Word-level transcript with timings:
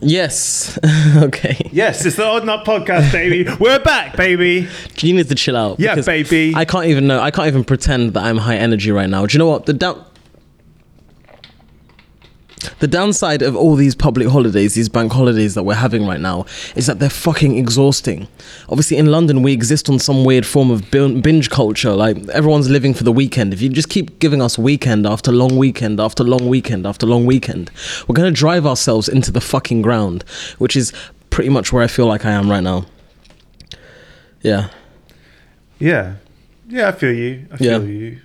Yes. 0.00 0.78
okay. 1.16 1.58
Yes, 1.72 2.04
it's 2.04 2.16
the 2.16 2.24
Odd 2.24 2.44
Nut 2.44 2.64
Podcast, 2.64 3.12
baby. 3.12 3.48
We're 3.60 3.78
back, 3.80 4.16
baby. 4.16 4.68
You 4.98 5.14
need 5.14 5.28
to 5.28 5.34
chill 5.34 5.56
out. 5.56 5.78
Yeah, 5.80 6.00
baby. 6.00 6.52
I 6.56 6.64
can't 6.64 6.86
even 6.86 7.06
know. 7.06 7.20
I 7.20 7.30
can't 7.30 7.48
even 7.48 7.64
pretend 7.64 8.14
that 8.14 8.24
I'm 8.24 8.38
high 8.38 8.56
energy 8.56 8.90
right 8.90 9.08
now. 9.08 9.26
Do 9.26 9.34
you 9.34 9.38
know 9.38 9.48
what? 9.48 9.66
The 9.66 9.72
down. 9.72 10.04
The 12.80 12.86
downside 12.86 13.40
of 13.40 13.56
all 13.56 13.74
these 13.74 13.94
public 13.94 14.28
holidays, 14.28 14.74
these 14.74 14.88
bank 14.90 15.12
holidays 15.12 15.54
that 15.54 15.62
we're 15.62 15.74
having 15.74 16.06
right 16.06 16.20
now, 16.20 16.44
is 16.76 16.86
that 16.86 16.98
they're 16.98 17.08
fucking 17.08 17.56
exhausting. 17.56 18.28
Obviously, 18.68 18.98
in 18.98 19.06
London, 19.06 19.42
we 19.42 19.52
exist 19.52 19.88
on 19.88 19.98
some 19.98 20.24
weird 20.24 20.44
form 20.44 20.70
of 20.70 20.90
binge 20.90 21.48
culture. 21.48 21.92
Like, 21.92 22.18
everyone's 22.28 22.68
living 22.68 22.92
for 22.92 23.02
the 23.04 23.12
weekend. 23.12 23.54
If 23.54 23.62
you 23.62 23.70
just 23.70 23.88
keep 23.88 24.18
giving 24.18 24.42
us 24.42 24.58
weekend 24.58 25.06
after 25.06 25.32
long 25.32 25.56
weekend 25.56 26.00
after 26.00 26.22
long 26.22 26.48
weekend 26.48 26.86
after 26.86 27.06
long 27.06 27.24
weekend, 27.24 27.70
we're 28.06 28.14
going 28.14 28.32
to 28.32 28.38
drive 28.38 28.66
ourselves 28.66 29.08
into 29.08 29.30
the 29.30 29.40
fucking 29.40 29.80
ground, 29.80 30.22
which 30.58 30.76
is 30.76 30.92
pretty 31.30 31.48
much 31.48 31.72
where 31.72 31.82
I 31.82 31.86
feel 31.86 32.06
like 32.06 32.26
I 32.26 32.32
am 32.32 32.50
right 32.50 32.62
now. 32.62 32.84
Yeah. 34.42 34.68
Yeah. 35.78 36.16
Yeah, 36.68 36.88
I 36.88 36.92
feel 36.92 37.12
you. 37.12 37.46
I 37.52 37.56
feel 37.56 37.82
Yeah. 37.82 37.88
you. 37.88 38.18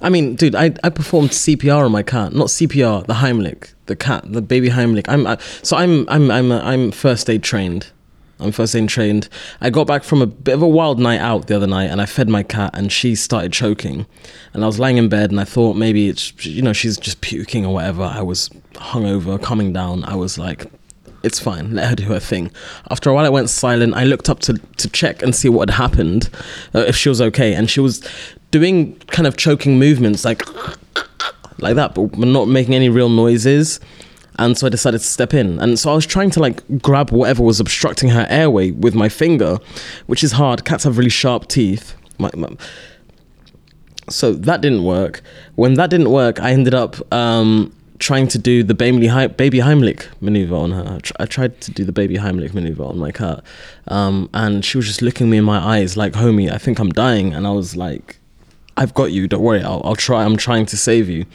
I 0.00 0.10
mean, 0.10 0.36
dude, 0.36 0.54
I, 0.54 0.72
I 0.84 0.90
performed 0.90 1.30
CPR 1.30 1.84
on 1.84 1.92
my 1.92 2.02
cat. 2.02 2.32
Not 2.32 2.48
CPR, 2.48 3.06
the 3.06 3.14
Heimlich, 3.14 3.74
the 3.86 3.96
cat, 3.96 4.24
the 4.30 4.40
baby 4.40 4.68
Heimlich. 4.68 5.06
I'm 5.08 5.26
I, 5.26 5.38
so 5.62 5.76
I'm 5.76 6.08
I'm 6.08 6.30
I'm 6.30 6.52
I'm 6.52 6.90
first 6.92 7.28
aid 7.28 7.42
trained. 7.42 7.90
I'm 8.40 8.52
first 8.52 8.76
aid 8.76 8.88
trained. 8.88 9.28
I 9.60 9.70
got 9.70 9.88
back 9.88 10.04
from 10.04 10.22
a 10.22 10.26
bit 10.26 10.54
of 10.54 10.62
a 10.62 10.68
wild 10.68 11.00
night 11.00 11.18
out 11.18 11.48
the 11.48 11.56
other 11.56 11.66
night, 11.66 11.90
and 11.90 12.00
I 12.00 12.06
fed 12.06 12.28
my 12.28 12.44
cat, 12.44 12.70
and 12.74 12.92
she 12.92 13.16
started 13.16 13.52
choking. 13.52 14.06
And 14.52 14.62
I 14.62 14.66
was 14.68 14.78
lying 14.78 14.98
in 14.98 15.08
bed, 15.08 15.30
and 15.30 15.40
I 15.40 15.44
thought 15.44 15.74
maybe 15.74 16.08
it's 16.08 16.32
you 16.46 16.62
know 16.62 16.72
she's 16.72 16.96
just 16.96 17.20
puking 17.20 17.66
or 17.66 17.74
whatever. 17.74 18.04
I 18.04 18.22
was 18.22 18.50
hungover, 18.74 19.42
coming 19.42 19.72
down. 19.72 20.04
I 20.04 20.14
was 20.14 20.38
like, 20.38 20.70
it's 21.24 21.40
fine. 21.40 21.74
Let 21.74 21.88
her 21.88 21.96
do 21.96 22.04
her 22.04 22.20
thing. 22.20 22.52
After 22.88 23.10
a 23.10 23.14
while, 23.14 23.26
I 23.26 23.30
went 23.30 23.50
silent. 23.50 23.94
I 23.94 24.04
looked 24.04 24.28
up 24.28 24.38
to 24.40 24.54
to 24.54 24.88
check 24.90 25.22
and 25.22 25.34
see 25.34 25.48
what 25.48 25.68
had 25.68 25.76
happened, 25.76 26.30
uh, 26.72 26.84
if 26.86 26.94
she 26.96 27.08
was 27.08 27.20
okay, 27.20 27.54
and 27.54 27.68
she 27.68 27.80
was 27.80 28.08
doing 28.50 28.96
kind 29.08 29.26
of 29.26 29.36
choking 29.36 29.78
movements, 29.78 30.24
like 30.24 30.42
like 31.60 31.74
that, 31.74 31.94
but 31.94 32.16
not 32.18 32.48
making 32.48 32.74
any 32.74 32.88
real 32.88 33.08
noises. 33.08 33.80
And 34.38 34.56
so 34.56 34.68
I 34.68 34.70
decided 34.70 34.98
to 34.98 35.06
step 35.06 35.34
in. 35.34 35.58
And 35.58 35.78
so 35.78 35.90
I 35.90 35.94
was 35.94 36.06
trying 36.06 36.30
to 36.30 36.40
like 36.40 36.62
grab 36.80 37.10
whatever 37.10 37.42
was 37.42 37.58
obstructing 37.58 38.10
her 38.10 38.26
airway 38.30 38.70
with 38.70 38.94
my 38.94 39.08
finger, 39.08 39.58
which 40.06 40.22
is 40.22 40.32
hard. 40.32 40.64
Cats 40.64 40.84
have 40.84 40.96
really 40.96 41.10
sharp 41.10 41.48
teeth. 41.48 41.96
My, 42.18 42.30
my, 42.36 42.48
so 44.08 44.32
that 44.32 44.60
didn't 44.60 44.84
work. 44.84 45.22
When 45.56 45.74
that 45.74 45.90
didn't 45.90 46.10
work, 46.10 46.40
I 46.40 46.52
ended 46.52 46.72
up 46.72 47.12
um, 47.12 47.74
trying 47.98 48.28
to 48.28 48.38
do 48.38 48.62
the 48.62 48.74
baby, 48.74 49.08
Heimlich 49.08 50.06
maneuver 50.20 50.54
on 50.54 50.70
her. 50.70 51.00
I, 51.18 51.26
tried 51.26 51.60
to 51.62 51.70
do 51.72 51.84
the 51.84 51.92
baby 51.92 52.16
Heimlich 52.16 52.54
maneuver 52.54 52.84
on 52.84 52.98
my 52.98 53.10
cat, 53.10 53.42
um, 53.88 54.30
and 54.32 54.64
she 54.64 54.78
was 54.78 54.86
just 54.86 55.02
looking 55.02 55.28
me 55.30 55.38
in 55.38 55.44
my 55.44 55.58
eyes 55.58 55.96
like, 55.96 56.12
"Homie, 56.14 56.50
I 56.50 56.58
think 56.58 56.78
I'm 56.78 56.90
dying." 56.90 57.34
And 57.34 57.46
I 57.46 57.50
was 57.50 57.76
like, 57.76 58.17
"I've 58.78 58.94
got 58.94 59.12
you. 59.12 59.28
Don't 59.28 59.42
worry. 59.42 59.62
I'll, 59.62 59.82
I'll 59.84 59.96
try. 59.96 60.24
I'm 60.24 60.36
trying 60.36 60.66
to 60.66 60.76
save 60.76 61.08
you." 61.08 61.26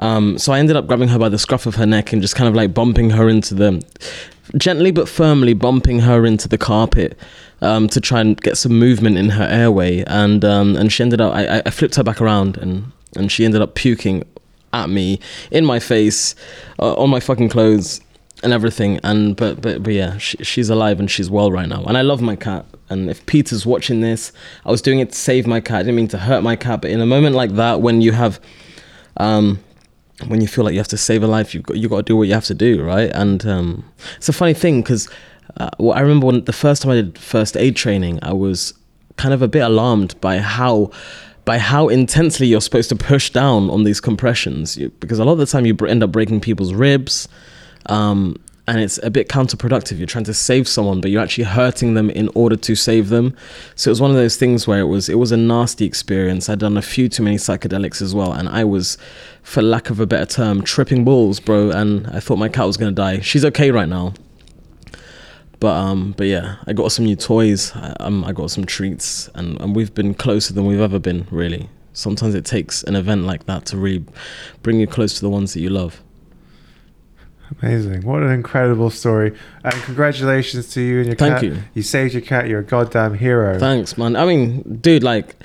Um, 0.00 0.38
so 0.38 0.52
I 0.52 0.58
ended 0.58 0.76
up 0.76 0.86
grabbing 0.88 1.08
her 1.08 1.18
by 1.18 1.28
the 1.28 1.38
scruff 1.38 1.66
of 1.66 1.76
her 1.76 1.86
neck 1.86 2.12
and 2.12 2.20
just 2.20 2.34
kind 2.34 2.48
of 2.48 2.54
like 2.54 2.74
bumping 2.74 3.10
her 3.10 3.28
into 3.28 3.54
the, 3.54 3.80
gently 4.58 4.90
but 4.90 5.08
firmly 5.08 5.54
bumping 5.54 6.00
her 6.00 6.26
into 6.26 6.48
the 6.48 6.58
carpet 6.58 7.16
um, 7.60 7.88
to 7.88 8.00
try 8.00 8.20
and 8.20 8.40
get 8.40 8.56
some 8.58 8.76
movement 8.78 9.16
in 9.16 9.30
her 9.30 9.44
airway. 9.44 10.02
And 10.06 10.44
um, 10.44 10.76
and 10.76 10.92
she 10.92 11.02
ended 11.02 11.20
up, 11.20 11.32
I, 11.32 11.62
I- 11.64 11.70
flipped 11.70 11.94
her 11.94 12.02
back 12.02 12.20
around 12.20 12.56
and 12.56 12.90
and 13.16 13.30
she 13.30 13.44
ended 13.44 13.62
up 13.62 13.74
puking 13.76 14.24
at 14.72 14.90
me 14.90 15.20
in 15.52 15.64
my 15.64 15.78
face, 15.78 16.34
uh, 16.80 16.94
on 16.94 17.08
my 17.08 17.20
fucking 17.20 17.48
clothes 17.48 18.00
and 18.42 18.52
everything. 18.52 19.00
And 19.02 19.36
but 19.36 19.60
but 19.60 19.82
but 19.82 19.92
yeah, 19.92 20.18
she, 20.18 20.38
she's 20.38 20.70
alive 20.70 21.00
and 21.00 21.10
she's 21.10 21.30
well 21.30 21.50
right 21.50 21.68
now. 21.68 21.84
And 21.84 21.96
I 21.96 22.02
love 22.02 22.20
my 22.20 22.36
cat. 22.36 22.66
And 22.90 23.08
if 23.08 23.24
Peter's 23.26 23.64
watching 23.64 24.00
this, 24.00 24.32
I 24.64 24.70
was 24.70 24.82
doing 24.82 24.98
it 24.98 25.10
to 25.10 25.18
save 25.18 25.46
my 25.46 25.60
cat. 25.60 25.76
I 25.76 25.82
didn't 25.84 25.96
mean 25.96 26.08
to 26.08 26.18
hurt 26.18 26.42
my 26.42 26.56
cat. 26.56 26.82
But 26.82 26.90
in 26.90 27.00
a 27.00 27.06
moment 27.06 27.34
like 27.34 27.52
that, 27.52 27.80
when 27.80 28.00
you 28.00 28.12
have 28.12 28.40
um, 29.16 29.60
when 30.26 30.40
you 30.40 30.46
feel 30.46 30.64
like 30.64 30.72
you 30.72 30.80
have 30.80 30.88
to 30.88 30.96
save 30.96 31.22
a 31.22 31.26
life, 31.26 31.54
you've 31.54 31.64
got 31.64 31.76
you 31.76 31.88
got 31.88 31.98
to 31.98 32.02
do 32.02 32.16
what 32.16 32.28
you 32.28 32.34
have 32.34 32.44
to 32.46 32.54
do, 32.54 32.82
right? 32.82 33.10
And 33.14 33.46
um, 33.46 33.84
it's 34.16 34.28
a 34.28 34.32
funny 34.32 34.54
thing 34.54 34.82
because 34.82 35.08
uh, 35.56 35.70
well, 35.78 35.96
I 35.96 36.00
remember 36.00 36.26
when 36.26 36.44
the 36.44 36.52
first 36.52 36.82
time 36.82 36.92
I 36.92 36.96
did 36.96 37.18
first 37.18 37.56
aid 37.56 37.76
training, 37.76 38.18
I 38.22 38.32
was 38.32 38.74
kind 39.16 39.32
of 39.32 39.42
a 39.42 39.48
bit 39.48 39.60
alarmed 39.60 40.20
by 40.20 40.38
how 40.38 40.90
by 41.44 41.58
how 41.58 41.88
intensely 41.88 42.46
you're 42.46 42.60
supposed 42.60 42.88
to 42.88 42.96
push 42.96 43.30
down 43.30 43.68
on 43.68 43.84
these 43.84 44.00
compressions 44.00 44.78
you, 44.78 44.88
because 45.00 45.18
a 45.18 45.24
lot 45.24 45.32
of 45.32 45.38
the 45.38 45.46
time 45.46 45.66
you 45.66 45.76
end 45.86 46.02
up 46.02 46.10
breaking 46.10 46.40
people's 46.40 46.72
ribs. 46.72 47.28
Um, 47.86 48.36
and 48.66 48.80
it's 48.80 48.98
a 49.02 49.10
bit 49.10 49.28
counterproductive. 49.28 49.98
You're 49.98 50.06
trying 50.06 50.24
to 50.24 50.34
save 50.34 50.66
someone, 50.66 51.00
but 51.00 51.10
you're 51.10 51.22
actually 51.22 51.44
hurting 51.44 51.94
them 51.94 52.08
in 52.08 52.30
order 52.34 52.56
to 52.56 52.74
save 52.74 53.10
them. 53.10 53.36
So 53.74 53.90
it 53.90 53.92
was 53.92 54.00
one 54.00 54.10
of 54.10 54.16
those 54.16 54.36
things 54.36 54.66
where 54.66 54.80
it 54.80 54.86
was 54.86 55.08
it 55.08 55.16
was 55.16 55.32
a 55.32 55.36
nasty 55.36 55.84
experience. 55.84 56.48
I'd 56.48 56.60
done 56.60 56.78
a 56.78 56.82
few 56.82 57.08
too 57.08 57.22
many 57.22 57.36
psychedelics 57.36 58.00
as 58.00 58.14
well, 58.14 58.32
and 58.32 58.48
I 58.48 58.64
was, 58.64 58.96
for 59.42 59.60
lack 59.60 59.90
of 59.90 60.00
a 60.00 60.06
better 60.06 60.26
term, 60.26 60.62
tripping 60.62 61.04
balls, 61.04 61.40
bro. 61.40 61.70
And 61.70 62.06
I 62.06 62.20
thought 62.20 62.36
my 62.36 62.48
cat 62.48 62.66
was 62.66 62.76
gonna 62.78 62.92
die. 62.92 63.20
She's 63.20 63.44
okay 63.44 63.70
right 63.70 63.88
now. 63.88 64.14
But 65.60 65.76
um, 65.76 66.14
but 66.16 66.26
yeah, 66.26 66.56
I 66.66 66.72
got 66.72 66.90
some 66.90 67.04
new 67.04 67.16
toys. 67.16 67.72
I, 67.74 67.94
um, 68.00 68.24
I 68.24 68.32
got 68.32 68.50
some 68.50 68.64
treats, 68.64 69.28
and, 69.34 69.60
and 69.60 69.76
we've 69.76 69.94
been 69.94 70.14
closer 70.14 70.54
than 70.54 70.66
we've 70.66 70.80
ever 70.80 70.98
been. 70.98 71.26
Really, 71.30 71.68
sometimes 71.92 72.34
it 72.34 72.46
takes 72.46 72.82
an 72.84 72.96
event 72.96 73.24
like 73.24 73.44
that 73.46 73.66
to 73.66 73.76
really 73.76 74.04
bring 74.62 74.80
you 74.80 74.86
close 74.86 75.14
to 75.14 75.20
the 75.20 75.30
ones 75.30 75.52
that 75.52 75.60
you 75.60 75.70
love. 75.70 76.02
Amazing. 77.62 78.02
What 78.02 78.22
an 78.22 78.30
incredible 78.30 78.90
story. 78.90 79.36
And 79.62 79.74
congratulations 79.82 80.70
to 80.74 80.80
you 80.80 80.98
and 80.98 81.06
your 81.06 81.16
Thank 81.16 81.36
cat. 81.36 81.44
you. 81.44 81.58
You 81.74 81.82
saved 81.82 82.14
your 82.14 82.22
cat. 82.22 82.48
You're 82.48 82.60
a 82.60 82.64
goddamn 82.64 83.14
hero. 83.14 83.58
Thanks, 83.58 83.96
man. 83.96 84.16
I 84.16 84.26
mean, 84.26 84.78
dude, 84.80 85.02
like, 85.02 85.36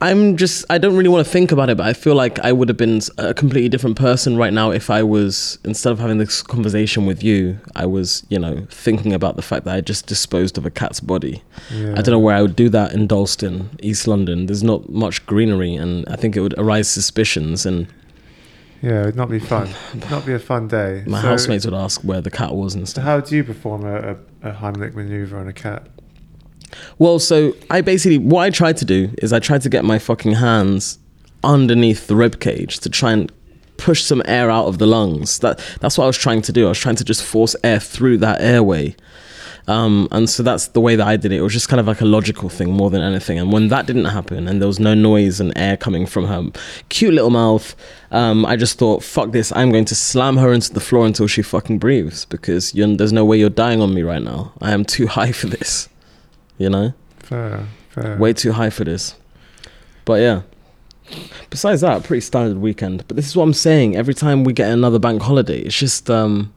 I'm 0.00 0.36
just, 0.36 0.64
I 0.68 0.78
don't 0.78 0.96
really 0.96 1.08
want 1.08 1.24
to 1.24 1.32
think 1.32 1.50
about 1.50 1.70
it, 1.70 1.76
but 1.76 1.86
I 1.86 1.94
feel 1.94 2.14
like 2.14 2.38
I 2.40 2.52
would 2.52 2.68
have 2.68 2.76
been 2.76 3.00
a 3.16 3.32
completely 3.32 3.68
different 3.68 3.96
person 3.96 4.36
right 4.36 4.52
now 4.52 4.70
if 4.70 4.90
I 4.90 5.02
was, 5.02 5.58
instead 5.64 5.92
of 5.92 5.98
having 5.98 6.18
this 6.18 6.42
conversation 6.42 7.06
with 7.06 7.22
you, 7.22 7.58
I 7.74 7.86
was, 7.86 8.24
you 8.28 8.38
know, 8.38 8.66
thinking 8.70 9.12
about 9.12 9.36
the 9.36 9.42
fact 9.42 9.64
that 9.64 9.74
I 9.74 9.80
just 9.80 10.06
disposed 10.06 10.58
of 10.58 10.66
a 10.66 10.70
cat's 10.70 11.00
body. 11.00 11.42
Yeah. 11.70 11.92
I 11.92 12.02
don't 12.02 12.12
know 12.12 12.18
where 12.18 12.36
I 12.36 12.42
would 12.42 12.56
do 12.56 12.68
that 12.70 12.92
in 12.92 13.06
Dalston, 13.06 13.70
East 13.80 14.06
London. 14.06 14.46
There's 14.46 14.62
not 14.62 14.88
much 14.90 15.24
greenery, 15.26 15.74
and 15.74 16.06
I 16.08 16.16
think 16.16 16.36
it 16.36 16.40
would 16.40 16.54
arise 16.58 16.90
suspicions, 16.90 17.64
and 17.64 17.86
Yeah, 18.84 19.00
it'd 19.02 19.16
not 19.16 19.30
be 19.30 19.38
fun. 19.38 19.68
It'd 19.94 20.10
not 20.10 20.26
be 20.26 20.34
a 20.34 20.38
fun 20.38 20.68
day. 20.68 21.04
my 21.06 21.20
So- 21.20 21.28
housemates 21.28 21.64
would 21.64 21.74
ask 21.74 22.00
where 22.02 22.20
the 22.20 22.30
cat 22.30 22.54
was 22.54 22.74
and 22.74 22.88
stuff. 22.88 23.04
how 23.04 23.20
do 23.20 23.34
you 23.36 23.42
perform 23.44 23.84
a, 23.84 24.16
a, 24.42 24.50
a 24.50 24.52
Heimlich 24.52 24.94
maneuver 24.94 25.38
on 25.38 25.48
a 25.48 25.52
cat? 25.52 25.86
Well, 26.98 27.18
so 27.18 27.54
I 27.70 27.80
basically 27.80 28.18
what 28.18 28.42
I 28.42 28.50
tried 28.50 28.76
to 28.78 28.84
do 28.84 29.10
is 29.18 29.32
I 29.32 29.38
tried 29.38 29.62
to 29.62 29.68
get 29.68 29.84
my 29.84 29.98
fucking 29.98 30.32
hands 30.34 30.98
underneath 31.42 32.06
the 32.08 32.16
rib 32.16 32.40
cage 32.40 32.78
to 32.80 32.88
try 32.90 33.12
and 33.12 33.30
push 33.76 34.02
some 34.02 34.22
air 34.26 34.50
out 34.50 34.66
of 34.66 34.78
the 34.78 34.86
lungs. 34.86 35.38
That 35.40 35.60
that's 35.80 35.96
what 35.98 36.04
I 36.04 36.06
was 36.08 36.18
trying 36.18 36.42
to 36.42 36.52
do. 36.52 36.66
I 36.66 36.70
was 36.70 36.78
trying 36.78 36.96
to 36.96 37.04
just 37.04 37.22
force 37.22 37.54
air 37.62 37.78
through 37.80 38.18
that 38.18 38.40
airway. 38.40 38.96
Um, 39.66 40.08
and 40.10 40.28
so 40.28 40.42
that's 40.42 40.68
the 40.68 40.80
way 40.80 40.94
that 40.96 41.06
I 41.06 41.16
did 41.16 41.32
it. 41.32 41.36
It 41.36 41.42
was 41.42 41.52
just 41.52 41.68
kind 41.68 41.80
of 41.80 41.86
like 41.86 42.00
a 42.02 42.04
logical 42.04 42.48
thing 42.48 42.70
more 42.70 42.90
than 42.90 43.00
anything. 43.00 43.38
And 43.38 43.50
when 43.50 43.68
that 43.68 43.86
didn't 43.86 44.04
happen 44.04 44.46
and 44.46 44.60
there 44.60 44.66
was 44.66 44.78
no 44.78 44.92
noise 44.94 45.40
and 45.40 45.56
air 45.56 45.76
coming 45.76 46.04
from 46.06 46.26
her 46.26 46.50
cute 46.90 47.14
little 47.14 47.30
mouth, 47.30 47.74
um, 48.10 48.44
I 48.44 48.56
just 48.56 48.78
thought, 48.78 49.02
fuck 49.02 49.32
this. 49.32 49.52
I'm 49.56 49.70
going 49.70 49.86
to 49.86 49.94
slam 49.94 50.36
her 50.36 50.52
into 50.52 50.72
the 50.72 50.80
floor 50.80 51.06
until 51.06 51.26
she 51.26 51.40
fucking 51.42 51.78
breathes 51.78 52.26
because 52.26 52.74
you're, 52.74 52.94
there's 52.94 53.12
no 53.12 53.24
way 53.24 53.38
you're 53.38 53.48
dying 53.48 53.80
on 53.80 53.94
me 53.94 54.02
right 54.02 54.22
now. 54.22 54.52
I 54.60 54.72
am 54.72 54.84
too 54.84 55.06
high 55.06 55.32
for 55.32 55.46
this. 55.46 55.88
You 56.58 56.68
know? 56.68 56.92
Fair, 57.20 57.66
fair. 57.88 58.18
way 58.18 58.32
too 58.34 58.52
high 58.52 58.70
for 58.70 58.84
this. 58.84 59.16
But 60.04 60.20
yeah. 60.20 60.42
Besides 61.50 61.80
that, 61.82 62.04
pretty 62.04 62.20
standard 62.20 62.58
weekend. 62.58 63.06
But 63.08 63.16
this 63.16 63.26
is 63.26 63.36
what 63.36 63.44
I'm 63.44 63.54
saying. 63.54 63.96
Every 63.96 64.14
time 64.14 64.44
we 64.44 64.52
get 64.52 64.70
another 64.70 64.98
bank 64.98 65.22
holiday, 65.22 65.60
it's 65.60 65.76
just 65.76 66.10
um 66.10 66.52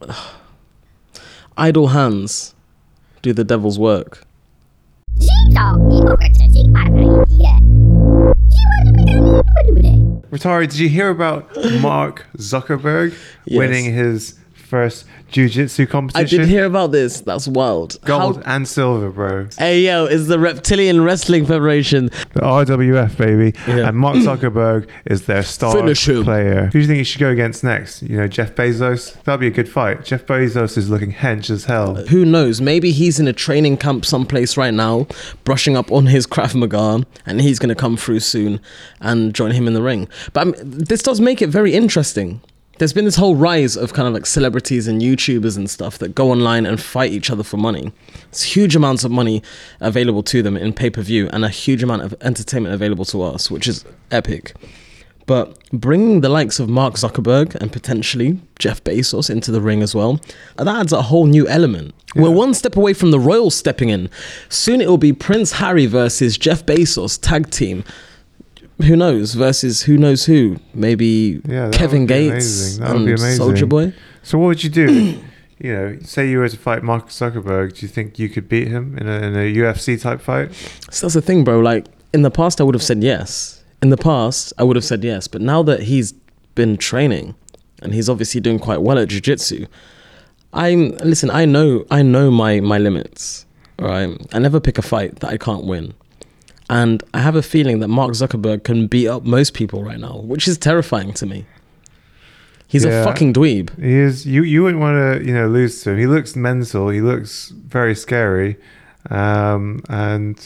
idle 1.56 1.88
hands 1.88 2.54
do 3.22 3.32
the 3.32 3.44
devil's 3.44 3.78
work. 3.78 4.24
Rutare, 10.30 10.62
did 10.68 10.78
you 10.78 10.88
hear 10.88 11.10
about 11.10 11.48
Mark 11.80 12.26
Zuckerberg 12.36 13.16
Yes. 13.46 13.58
winning 13.58 13.92
his 13.92 14.38
first 14.74 15.06
jiu-jitsu 15.30 15.86
I 16.16 16.24
did 16.24 16.46
hear 16.46 16.64
about 16.64 16.90
this. 16.90 17.20
That's 17.20 17.46
wild. 17.46 18.00
Gold 18.04 18.44
How- 18.44 18.54
and 18.56 18.66
silver, 18.66 19.10
bro. 19.10 19.46
Hey 19.56 19.82
yo, 19.82 20.06
is 20.06 20.26
the 20.26 20.38
Reptilian 20.38 21.04
Wrestling 21.04 21.46
Federation. 21.46 22.06
The 22.32 22.40
RWF, 22.40 23.16
baby. 23.16 23.56
Yeah. 23.68 23.88
And 23.88 23.96
Mark 23.96 24.16
Zuckerberg 24.16 24.88
is 25.06 25.26
their 25.26 25.44
star 25.44 25.72
player. 25.72 26.64
Who 26.66 26.70
do 26.70 26.78
you 26.80 26.86
think 26.86 26.98
he 26.98 27.04
should 27.04 27.20
go 27.20 27.30
against 27.30 27.62
next? 27.62 28.02
You 28.02 28.16
know, 28.16 28.26
Jeff 28.26 28.56
Bezos? 28.56 29.22
That'd 29.22 29.38
be 29.38 29.46
a 29.46 29.52
good 29.52 29.68
fight. 29.68 30.04
Jeff 30.04 30.26
Bezos 30.26 30.76
is 30.76 30.90
looking 30.90 31.12
hench 31.12 31.50
as 31.50 31.66
hell. 31.66 31.94
Who 32.06 32.24
knows? 32.24 32.60
Maybe 32.60 32.90
he's 32.90 33.20
in 33.20 33.28
a 33.28 33.32
training 33.32 33.76
camp 33.76 34.04
someplace 34.04 34.56
right 34.56 34.74
now, 34.74 35.06
brushing 35.44 35.76
up 35.76 35.92
on 35.92 36.06
his 36.06 36.26
Krav 36.26 36.56
Maga, 36.56 37.06
and 37.26 37.40
he's 37.40 37.60
going 37.60 37.68
to 37.68 37.76
come 37.76 37.96
through 37.96 38.20
soon 38.20 38.60
and 39.00 39.34
join 39.34 39.52
him 39.52 39.68
in 39.68 39.74
the 39.74 39.82
ring. 39.82 40.08
But 40.32 40.48
um, 40.48 40.54
this 40.58 41.02
does 41.02 41.20
make 41.20 41.40
it 41.42 41.48
very 41.48 41.74
interesting 41.74 42.40
there's 42.78 42.92
been 42.92 43.04
this 43.04 43.16
whole 43.16 43.36
rise 43.36 43.76
of 43.76 43.92
kind 43.92 44.08
of 44.08 44.14
like 44.14 44.26
celebrities 44.26 44.88
and 44.88 45.00
YouTubers 45.00 45.56
and 45.56 45.68
stuff 45.70 45.98
that 45.98 46.14
go 46.14 46.30
online 46.30 46.66
and 46.66 46.80
fight 46.80 47.12
each 47.12 47.30
other 47.30 47.42
for 47.42 47.56
money. 47.56 47.92
It's 48.28 48.42
huge 48.42 48.74
amounts 48.74 49.04
of 49.04 49.10
money 49.10 49.42
available 49.80 50.22
to 50.24 50.42
them 50.42 50.56
in 50.56 50.72
pay 50.72 50.90
per 50.90 51.02
view 51.02 51.28
and 51.32 51.44
a 51.44 51.48
huge 51.48 51.82
amount 51.82 52.02
of 52.02 52.14
entertainment 52.20 52.74
available 52.74 53.04
to 53.06 53.22
us, 53.22 53.50
which 53.50 53.68
is 53.68 53.84
epic. 54.10 54.54
But 55.26 55.58
bringing 55.72 56.20
the 56.20 56.28
likes 56.28 56.60
of 56.60 56.68
Mark 56.68 56.94
Zuckerberg 56.94 57.54
and 57.54 57.72
potentially 57.72 58.40
Jeff 58.58 58.84
Bezos 58.84 59.30
into 59.30 59.50
the 59.50 59.60
ring 59.60 59.82
as 59.82 59.94
well, 59.94 60.20
that 60.56 60.68
adds 60.68 60.92
a 60.92 61.02
whole 61.02 61.26
new 61.26 61.48
element. 61.48 61.94
We're 62.14 62.30
one 62.30 62.54
step 62.54 62.76
away 62.76 62.92
from 62.92 63.10
the 63.10 63.18
royals 63.18 63.54
stepping 63.54 63.88
in. 63.88 64.10
Soon 64.48 64.80
it 64.80 64.88
will 64.88 64.98
be 64.98 65.12
Prince 65.12 65.52
Harry 65.52 65.86
versus 65.86 66.36
Jeff 66.36 66.64
Bezos 66.66 67.18
tag 67.20 67.50
team. 67.50 67.84
Who 68.82 68.96
knows? 68.96 69.34
Versus 69.34 69.82
who 69.82 69.96
knows 69.96 70.24
who? 70.24 70.56
Maybe 70.74 71.40
Yeah, 71.46 71.70
Kevin 71.70 72.06
Gates. 72.06 72.78
That 72.78 72.88
would 72.88 72.96
and 72.96 73.06
be 73.06 73.12
amazing. 73.12 73.36
Soldier 73.36 73.66
Boy. 73.66 73.92
So 74.22 74.38
what 74.38 74.46
would 74.46 74.64
you 74.64 74.70
do? 74.70 75.20
you 75.58 75.72
know, 75.74 75.98
say 76.02 76.28
you 76.28 76.38
were 76.38 76.48
to 76.48 76.56
fight 76.56 76.82
Mark 76.82 77.08
Zuckerberg. 77.08 77.74
Do 77.78 77.86
you 77.86 77.88
think 77.88 78.18
you 78.18 78.28
could 78.28 78.48
beat 78.48 78.68
him 78.68 78.98
in 78.98 79.08
a, 79.08 79.12
in 79.18 79.34
a 79.36 79.54
UFC 79.54 80.00
type 80.00 80.20
fight? 80.20 80.52
So 80.90 81.06
that's 81.06 81.14
the 81.14 81.22
thing, 81.22 81.44
bro. 81.44 81.60
Like 81.60 81.86
in 82.12 82.22
the 82.22 82.30
past, 82.30 82.60
I 82.60 82.64
would 82.64 82.74
have 82.74 82.82
said 82.82 83.02
yes. 83.02 83.62
In 83.82 83.90
the 83.90 83.96
past, 83.96 84.52
I 84.58 84.64
would 84.64 84.76
have 84.76 84.84
said 84.84 85.04
yes. 85.04 85.28
But 85.28 85.40
now 85.40 85.62
that 85.62 85.84
he's 85.84 86.12
been 86.54 86.76
training, 86.76 87.34
and 87.82 87.94
he's 87.94 88.08
obviously 88.08 88.40
doing 88.40 88.58
quite 88.58 88.80
well 88.80 88.98
at 88.98 89.08
jiu-jitsu, 89.08 89.66
I'm 90.52 90.90
listen. 90.98 91.30
I 91.30 91.44
know, 91.44 91.84
I 91.90 92.02
know 92.02 92.30
my 92.30 92.60
my 92.60 92.78
limits. 92.78 93.46
Right, 93.78 94.16
I 94.32 94.38
never 94.38 94.60
pick 94.60 94.78
a 94.78 94.82
fight 94.82 95.16
that 95.16 95.30
I 95.30 95.36
can't 95.36 95.64
win, 95.64 95.94
and 96.74 97.02
I 97.14 97.20
have 97.20 97.36
a 97.36 97.42
feeling 97.42 97.78
that 97.80 97.88
Mark 97.88 98.12
Zuckerberg 98.12 98.64
can 98.64 98.86
beat 98.88 99.06
up 99.08 99.22
most 99.24 99.54
people 99.54 99.84
right 99.84 99.98
now, 100.00 100.16
which 100.32 100.48
is 100.48 100.58
terrifying 100.58 101.12
to 101.14 101.24
me. 101.26 101.46
He's 102.66 102.84
Yeah. 102.84 103.02
a 103.02 103.04
fucking 103.04 103.32
dweeb. 103.34 103.66
He 103.80 103.94
is. 103.94 104.26
You 104.26 104.42
you 104.42 104.62
wouldn't 104.64 104.80
want 104.82 104.96
to 104.98 105.24
you 105.26 105.32
know 105.32 105.46
lose 105.48 105.80
to 105.82 105.90
him. 105.90 105.98
He 105.98 106.06
looks 106.06 106.34
mental. 106.34 106.88
He 106.88 107.00
looks 107.00 107.50
very 107.50 107.94
scary. 107.94 108.56
Um, 109.10 109.82
and 109.88 110.36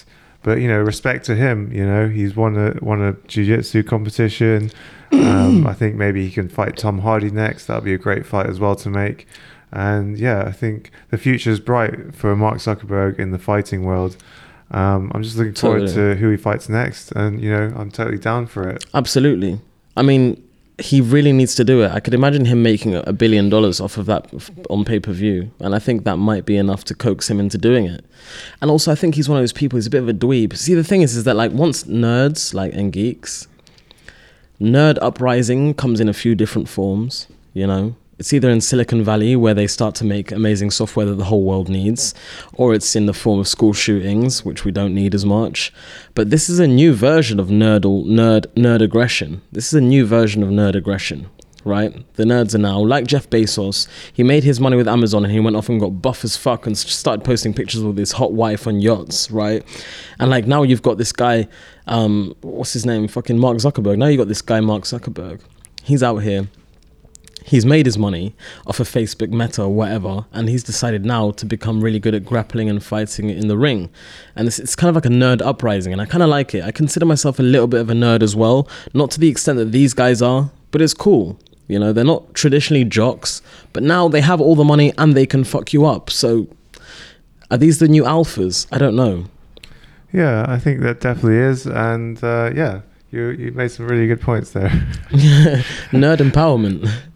but 0.43 0.61
you 0.61 0.69
know 0.69 0.81
respect 0.81 1.25
to 1.27 1.35
him. 1.35 1.71
You 1.73 1.87
know 1.87 2.09
he's 2.09 2.37
won 2.37 2.57
a 2.57 2.75
won 2.85 3.01
a 3.01 3.13
jiu-jitsu 3.27 3.83
competition. 3.85 4.71
Um, 5.13 5.67
I 5.73 5.73
think 5.73 5.95
maybe 5.97 6.25
he 6.27 6.31
can 6.31 6.49
fight 6.49 6.77
Tom 6.77 6.99
Hardy 6.99 7.31
next. 7.31 7.67
That'll 7.67 7.83
be 7.83 7.95
a 7.95 7.99
great 8.07 8.27
fight 8.27 8.47
as 8.47 8.61
well 8.61 8.77
to 8.77 8.91
make. 8.91 9.27
And 9.73 10.19
yeah, 10.19 10.43
I 10.47 10.53
think 10.53 10.91
the 11.11 11.19
future 11.19 11.51
is 11.51 11.61
bright 11.61 12.15
for 12.15 12.35
Mark 12.37 12.59
Zuckerberg 12.59 13.19
in 13.19 13.31
the 13.31 13.39
fighting 13.39 13.85
world. 13.85 14.17
Um, 14.71 15.11
I'm 15.15 15.23
just 15.23 15.37
looking 15.37 15.55
forward 15.55 15.87
Totally. 15.89 16.15
to 16.15 16.21
who 16.21 16.31
he 16.31 16.37
fights 16.37 16.69
next, 16.69 17.13
and 17.13 17.41
you 17.41 17.51
know 17.51 17.73
I'm 17.77 17.91
totally 17.91 18.19
down 18.19 18.47
for 18.47 18.69
it. 18.69 18.85
Absolutely. 18.93 19.61
I 19.97 20.03
mean, 20.03 20.43
he 20.79 21.01
really 21.01 21.33
needs 21.33 21.55
to 21.57 21.65
do 21.65 21.83
it. 21.83 21.91
I 21.91 22.01
could 22.01 22.15
imagine 22.15 22.45
him 22.45 22.63
making 22.63 22.95
a 22.95 23.01
a 23.07 23.13
billion 23.13 23.49
dollars 23.49 23.81
off 23.81 23.97
of 23.97 24.07
that 24.07 24.31
on 24.69 24.85
pay 24.85 25.01
per 25.01 25.13
view, 25.13 25.51
and 25.61 25.75
I 25.75 25.79
think 25.79 26.05
that 26.05 26.17
might 26.19 26.45
be 26.45 26.57
enough 26.57 26.85
to 26.85 26.95
coax 26.95 27.31
him 27.31 27.41
into 27.41 27.57
doing 27.57 27.87
it. 27.87 28.05
And 28.61 28.71
also, 28.71 28.93
I 28.93 28.95
think 28.95 29.15
he's 29.15 29.29
one 29.29 29.39
of 29.39 29.43
those 29.43 29.55
people. 29.55 29.79
He's 29.79 29.87
a 29.87 29.91
bit 29.91 30.03
of 30.03 30.09
a 30.09 30.15
dweeb. 30.15 30.55
See, 30.57 30.75
the 30.75 30.85
thing 30.85 31.01
is, 31.03 31.17
is 31.17 31.25
that 31.25 31.35
like 31.35 31.53
once 31.53 31.85
nerds 31.85 32.53
like 32.53 32.75
and 32.75 32.93
geeks, 32.93 33.49
nerd 34.61 34.99
uprising 35.01 35.73
comes 35.75 35.99
in 35.99 36.09
a 36.09 36.15
few 36.15 36.35
different 36.35 36.69
forms. 36.69 37.27
You 37.55 37.67
know, 37.67 37.97
it's 38.19 38.33
either 38.33 38.51
in 38.51 38.61
Silicon 38.61 39.03
Valley 39.05 39.37
where 39.37 39.55
they 39.55 39.67
start 39.67 39.95
to 39.97 40.05
make 40.05 40.33
amazing 40.33 40.71
software 40.71 41.07
that 41.07 41.15
the 41.15 41.25
whole 41.25 41.45
world 41.45 41.69
needs, 41.69 42.15
or 42.53 42.75
it's 42.75 42.97
in 42.97 43.07
the 43.07 43.15
form 43.15 43.39
of 43.39 43.47
school 43.47 43.73
shootings, 43.73 44.45
which 44.45 44.65
we 44.65 44.73
don't 44.73 44.95
need 44.95 45.15
as 45.15 45.25
much. 45.25 45.73
But 46.15 46.31
this 46.31 46.49
is 46.49 46.59
a 46.59 46.67
new 46.67 46.93
version 46.95 47.39
of 47.39 47.49
nerdle 47.49 48.05
nerd 48.07 48.47
nerd 48.49 48.83
aggression. 48.83 49.43
This 49.53 49.69
is 49.69 49.75
a 49.75 49.81
new 49.81 50.05
version 50.05 50.43
of 50.43 50.49
nerd 50.49 50.75
aggression. 50.75 51.31
Right, 51.65 51.93
the 52.15 52.25
nerds 52.25 52.55
are 52.55 52.59
now 52.59 52.79
like 52.79 53.07
Jeff 53.07 53.29
Bezos. 53.29 53.89
He 54.13 54.23
made 54.23 54.43
his 54.43 54.59
money 54.59 54.77
with 54.77 54.89
Amazon, 54.89 55.25
and 55.25 55.33
he 55.33 55.41
went 55.41 55.57
off 55.57 55.69
and 55.69 55.79
got 55.79 56.01
buff 56.01 56.25
as 56.25 56.37
fuck, 56.37 56.67
and 56.67 56.79
started 56.79 57.25
posting 57.25 57.53
pictures 57.53 57.83
with 57.83 57.99
his 57.99 58.13
hot 58.13 58.33
wife 58.33 58.67
on 58.67 58.81
yachts. 58.81 59.31
Right, 59.31 59.63
and 60.19 60.31
like 60.31 60.47
now 60.47 60.63
you've 60.63 60.83
got 60.83 60.99
this 60.99 61.13
guy, 61.13 61.47
um, 61.87 62.35
what's 62.41 62.73
his 62.73 62.87
name? 62.87 63.07
Fucking 63.07 63.39
Mark 63.39 63.59
Zuckerberg. 63.59 63.99
Now 63.99 64.07
you 64.07 64.17
got 64.17 64.29
this 64.29 64.41
guy 64.41 64.61
Mark 64.61 64.85
Zuckerberg. 64.85 65.41
He's 65.83 66.03
out 66.03 66.19
here 66.19 66.49
he's 67.49 67.65
made 67.65 67.87
his 67.87 67.99
money 67.99 68.35
off 68.67 68.79
of 68.79 68.89
Facebook, 68.89 69.31
Meta, 69.31 69.63
or 69.63 69.75
whatever, 69.75 70.27
and 70.33 70.49
he's 70.49 70.63
decided 70.63 71.05
now 71.05 71.31
to 71.33 71.47
become 71.47 71.81
really 71.81 71.99
good 71.99 72.15
at 72.15 72.25
grappling 72.25 72.69
and 72.69 72.83
fighting 72.85 73.31
in 73.31 73.49
the 73.49 73.57
ring. 73.57 73.91
And 74.37 74.47
it's, 74.47 74.59
it's 74.59 74.77
kind 74.77 74.89
of 74.89 74.95
like 74.95 75.07
a 75.07 75.09
nerd 75.09 75.41
uprising, 75.43 75.93
and 75.93 76.01
I 76.03 76.05
kind 76.05 76.23
of 76.23 76.29
like 76.29 76.55
it. 76.55 76.63
I 76.65 76.71
consider 76.71 77.07
myself 77.07 77.39
a 77.39 77.43
little 77.43 77.67
bit 77.67 77.81
of 77.81 77.91
a 77.91 77.95
nerd 77.95 78.23
as 78.23 78.37
well, 78.37 78.69
not 78.93 79.11
to 79.13 79.21
the 79.21 79.29
extent 79.29 79.59
that 79.59 79.73
these 79.73 79.95
guys 79.95 80.21
are, 80.23 80.51
but 80.71 80.83
it's 80.83 80.95
cool. 80.95 81.39
You 81.67 81.79
know, 81.79 81.93
they're 81.93 82.05
not 82.05 82.35
traditionally 82.35 82.85
jocks, 82.85 83.43
but 83.73 83.83
now 83.83 84.09
they 84.09 84.21
have 84.21 84.41
all 84.41 84.55
the 84.55 84.65
money 84.65 84.93
and 84.97 85.15
they 85.15 85.27
can 85.27 85.45
fuck 85.45 85.73
you 85.73 85.85
up. 85.87 86.11
So, 86.11 86.49
are 87.51 87.59
these 87.59 87.79
the 87.79 87.89
new 87.89 88.05
alphas? 88.05 88.67
I 88.71 88.79
don't 88.79 88.97
know. 88.97 89.25
Yeah, 90.13 90.47
I 90.49 90.59
think 90.59 90.81
that 90.81 91.01
definitely 91.01 91.39
is, 91.39 91.67
and 91.67 92.23
uh, 92.25 92.51
yeah, 92.55 92.81
you 93.11 93.29
you 93.31 93.53
made 93.53 93.71
some 93.71 93.87
really 93.87 94.07
good 94.07 94.21
points 94.21 94.53
there. 94.53 94.69
Nerd 95.93 96.19
empowerment. 96.19 96.91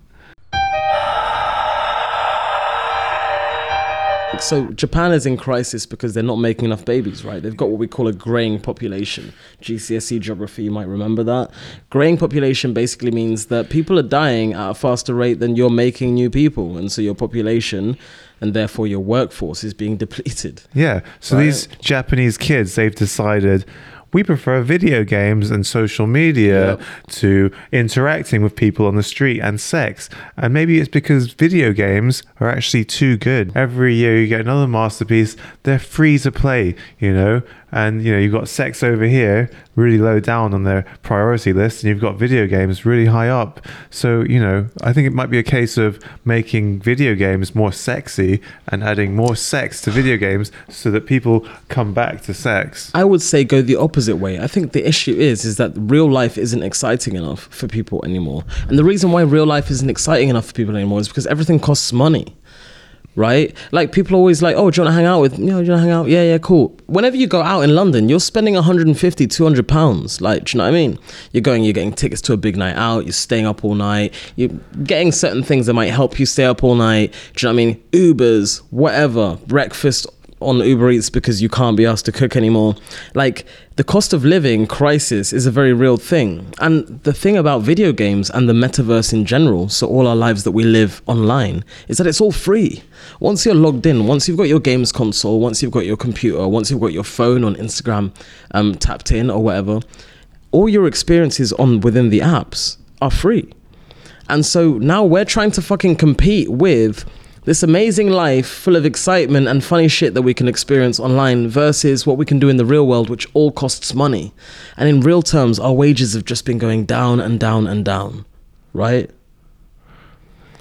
So 4.42 4.66
Japan 4.72 5.12
is 5.12 5.24
in 5.24 5.36
crisis 5.36 5.86
because 5.86 6.14
they're 6.14 6.22
not 6.22 6.36
making 6.36 6.64
enough 6.64 6.84
babies, 6.84 7.24
right? 7.24 7.40
They've 7.42 7.56
got 7.56 7.68
what 7.70 7.78
we 7.78 7.86
call 7.86 8.08
a 8.08 8.12
graying 8.12 8.60
population. 8.60 9.32
GCSE 9.62 10.20
geography, 10.20 10.64
you 10.64 10.70
might 10.70 10.88
remember 10.88 11.22
that. 11.22 11.50
Graying 11.90 12.16
population 12.18 12.74
basically 12.74 13.12
means 13.12 13.46
that 13.46 13.70
people 13.70 13.98
are 13.98 14.02
dying 14.02 14.52
at 14.52 14.70
a 14.70 14.74
faster 14.74 15.14
rate 15.14 15.38
than 15.38 15.54
you're 15.54 15.70
making 15.70 16.14
new 16.14 16.28
people, 16.28 16.76
and 16.76 16.90
so 16.90 17.00
your 17.00 17.14
population 17.14 17.96
and 18.40 18.52
therefore 18.52 18.88
your 18.88 18.98
workforce 19.00 19.62
is 19.62 19.72
being 19.72 19.96
depleted. 20.04 20.62
Yeah, 20.74 21.00
so 21.20 21.36
Right. 21.36 21.44
these 21.44 21.68
Japanese 21.80 22.36
kids, 22.36 22.74
they've 22.74 22.94
decided 22.94 23.64
we 24.12 24.22
prefer 24.22 24.62
video 24.62 25.04
games 25.04 25.50
and 25.50 25.66
social 25.66 26.06
media 26.06 26.78
to 27.08 27.50
interacting 27.70 28.42
with 28.42 28.54
people 28.54 28.86
on 28.86 28.96
the 28.96 29.02
street 29.02 29.40
and 29.40 29.60
sex. 29.60 30.10
And 30.36 30.52
maybe 30.52 30.78
it's 30.78 30.88
because 30.88 31.32
video 31.32 31.72
games 31.72 32.22
are 32.40 32.48
actually 32.48 32.84
too 32.84 33.16
good. 33.16 33.52
Every 33.54 33.94
year 33.94 34.20
you 34.20 34.26
get 34.26 34.40
another 34.40 34.68
masterpiece, 34.68 35.36
they're 35.62 35.78
free 35.78 36.18
to 36.18 36.30
play, 36.30 36.74
you 36.98 37.14
know, 37.14 37.42
and 37.74 38.04
you 38.04 38.12
know, 38.12 38.18
you've 38.18 38.32
got 38.32 38.48
sex 38.48 38.82
over 38.82 39.04
here 39.04 39.50
really 39.76 39.96
low 39.96 40.20
down 40.20 40.52
on 40.52 40.64
their 40.64 40.84
priority 41.02 41.54
list, 41.54 41.82
and 41.82 41.88
you've 41.88 42.00
got 42.00 42.16
video 42.16 42.46
games 42.46 42.84
really 42.84 43.06
high 43.06 43.30
up. 43.30 43.66
So, 43.88 44.20
you 44.20 44.38
know, 44.38 44.68
I 44.82 44.92
think 44.92 45.06
it 45.06 45.14
might 45.14 45.30
be 45.30 45.38
a 45.38 45.42
case 45.42 45.78
of 45.78 45.98
making 46.26 46.80
video 46.80 47.14
games 47.14 47.54
more 47.54 47.72
sexy 47.72 48.42
and 48.68 48.84
adding 48.84 49.16
more 49.16 49.34
sex 49.34 49.80
to 49.82 49.90
video 49.90 50.18
games 50.18 50.52
so 50.68 50.90
that 50.90 51.06
people 51.06 51.48
come 51.68 51.94
back 51.94 52.20
to 52.22 52.34
sex. 52.34 52.90
I 52.92 53.04
would 53.04 53.22
say 53.22 53.44
go 53.44 53.62
the 53.62 53.76
opposite 53.76 54.01
way. 54.08 54.40
I 54.40 54.46
think 54.46 54.72
the 54.72 54.86
issue 54.86 55.14
is 55.14 55.44
is 55.44 55.56
that 55.56 55.72
real 55.76 56.10
life 56.10 56.38
isn't 56.38 56.62
exciting 56.62 57.16
enough 57.16 57.48
for 57.50 57.68
people 57.68 58.04
anymore. 58.04 58.44
And 58.68 58.78
the 58.78 58.84
reason 58.84 59.12
why 59.12 59.22
real 59.22 59.46
life 59.46 59.70
isn't 59.70 59.90
exciting 59.90 60.28
enough 60.28 60.46
for 60.46 60.52
people 60.52 60.76
anymore 60.76 61.00
is 61.00 61.08
because 61.08 61.26
everything 61.26 61.60
costs 61.60 61.92
money. 61.92 62.36
Right? 63.14 63.54
Like 63.72 63.92
people 63.92 64.14
are 64.14 64.18
always 64.18 64.40
like, 64.40 64.56
"Oh, 64.56 64.70
do 64.70 64.80
you 64.80 64.84
want 64.84 64.92
to 64.92 64.96
hang 64.96 65.04
out 65.04 65.20
with? 65.20 65.38
You 65.38 65.44
know, 65.44 65.60
do 65.60 65.66
you 65.66 65.72
want 65.72 65.82
to 65.82 65.86
hang 65.86 65.90
out? 65.90 66.08
Yeah, 66.08 66.22
yeah, 66.22 66.38
cool." 66.38 66.74
Whenever 66.86 67.14
you 67.14 67.26
go 67.26 67.42
out 67.42 67.60
in 67.60 67.74
London, 67.74 68.08
you're 68.08 68.20
spending 68.20 68.54
150, 68.54 69.26
200 69.26 69.68
pounds. 69.68 70.22
Like, 70.22 70.44
do 70.44 70.56
you 70.56 70.58
know 70.58 70.64
what 70.64 70.70
I 70.70 70.78
mean? 70.78 70.98
You're 71.32 71.42
going, 71.42 71.62
you're 71.62 71.74
getting 71.74 71.92
tickets 71.92 72.22
to 72.22 72.32
a 72.32 72.38
big 72.38 72.56
night 72.56 72.74
out. 72.74 73.04
You're 73.04 73.12
staying 73.12 73.44
up 73.44 73.64
all 73.64 73.74
night. 73.74 74.14
You're 74.36 74.48
getting 74.84 75.12
certain 75.12 75.42
things 75.42 75.66
that 75.66 75.74
might 75.74 75.90
help 75.90 76.18
you 76.18 76.24
stay 76.24 76.46
up 76.46 76.64
all 76.64 76.74
night. 76.74 77.12
Do 77.36 77.46
you 77.46 77.52
know 77.52 77.54
what 77.54 77.62
I 77.62 77.66
mean? 77.66 77.82
Ubers, 77.92 78.62
whatever, 78.70 79.36
breakfast 79.46 80.06
on 80.44 80.58
Uber 80.58 80.90
Eats 80.90 81.10
because 81.10 81.40
you 81.40 81.48
can't 81.48 81.76
be 81.76 81.86
asked 81.86 82.04
to 82.06 82.12
cook 82.12 82.36
anymore. 82.36 82.74
Like 83.14 83.46
the 83.76 83.84
cost 83.84 84.12
of 84.12 84.24
living 84.24 84.66
crisis 84.66 85.32
is 85.32 85.46
a 85.46 85.50
very 85.50 85.72
real 85.72 85.96
thing. 85.96 86.52
And 86.60 87.02
the 87.04 87.12
thing 87.12 87.36
about 87.36 87.62
video 87.62 87.92
games 87.92 88.30
and 88.30 88.48
the 88.48 88.52
metaverse 88.52 89.12
in 89.12 89.24
general, 89.24 89.68
so 89.68 89.86
all 89.86 90.06
our 90.06 90.16
lives 90.16 90.44
that 90.44 90.52
we 90.52 90.64
live 90.64 91.02
online, 91.06 91.64
is 91.88 91.98
that 91.98 92.06
it's 92.06 92.20
all 92.20 92.32
free. 92.32 92.82
Once 93.20 93.46
you're 93.46 93.54
logged 93.54 93.86
in, 93.86 94.06
once 94.06 94.28
you've 94.28 94.36
got 94.36 94.48
your 94.48 94.60
games 94.60 94.92
console, 94.92 95.40
once 95.40 95.62
you've 95.62 95.72
got 95.72 95.86
your 95.86 95.96
computer, 95.96 96.46
once 96.46 96.70
you've 96.70 96.80
got 96.80 96.92
your 96.92 97.04
phone 97.04 97.44
on 97.44 97.54
Instagram 97.56 98.14
um, 98.52 98.74
tapped 98.74 99.10
in 99.10 99.30
or 99.30 99.42
whatever, 99.42 99.80
all 100.50 100.68
your 100.68 100.86
experiences 100.86 101.52
on 101.54 101.80
within 101.80 102.10
the 102.10 102.20
apps 102.20 102.76
are 103.00 103.10
free. 103.10 103.52
And 104.28 104.46
so 104.46 104.78
now 104.78 105.04
we're 105.04 105.24
trying 105.24 105.50
to 105.52 105.62
fucking 105.62 105.96
compete 105.96 106.48
with 106.48 107.04
this 107.44 107.62
amazing 107.62 108.08
life 108.10 108.46
full 108.46 108.76
of 108.76 108.84
excitement 108.86 109.48
and 109.48 109.64
funny 109.64 109.88
shit 109.88 110.14
that 110.14 110.22
we 110.22 110.32
can 110.34 110.46
experience 110.48 111.00
online 111.00 111.48
versus 111.48 112.06
what 112.06 112.16
we 112.16 112.24
can 112.24 112.38
do 112.38 112.48
in 112.48 112.56
the 112.56 112.64
real 112.64 112.86
world, 112.86 113.10
which 113.10 113.26
all 113.34 113.50
costs 113.50 113.94
money. 113.94 114.32
And 114.76 114.88
in 114.88 115.00
real 115.00 115.22
terms, 115.22 115.58
our 115.58 115.72
wages 115.72 116.14
have 116.14 116.24
just 116.24 116.44
been 116.44 116.58
going 116.58 116.84
down 116.84 117.18
and 117.20 117.40
down 117.40 117.66
and 117.66 117.84
down, 117.84 118.24
right? 118.72 119.10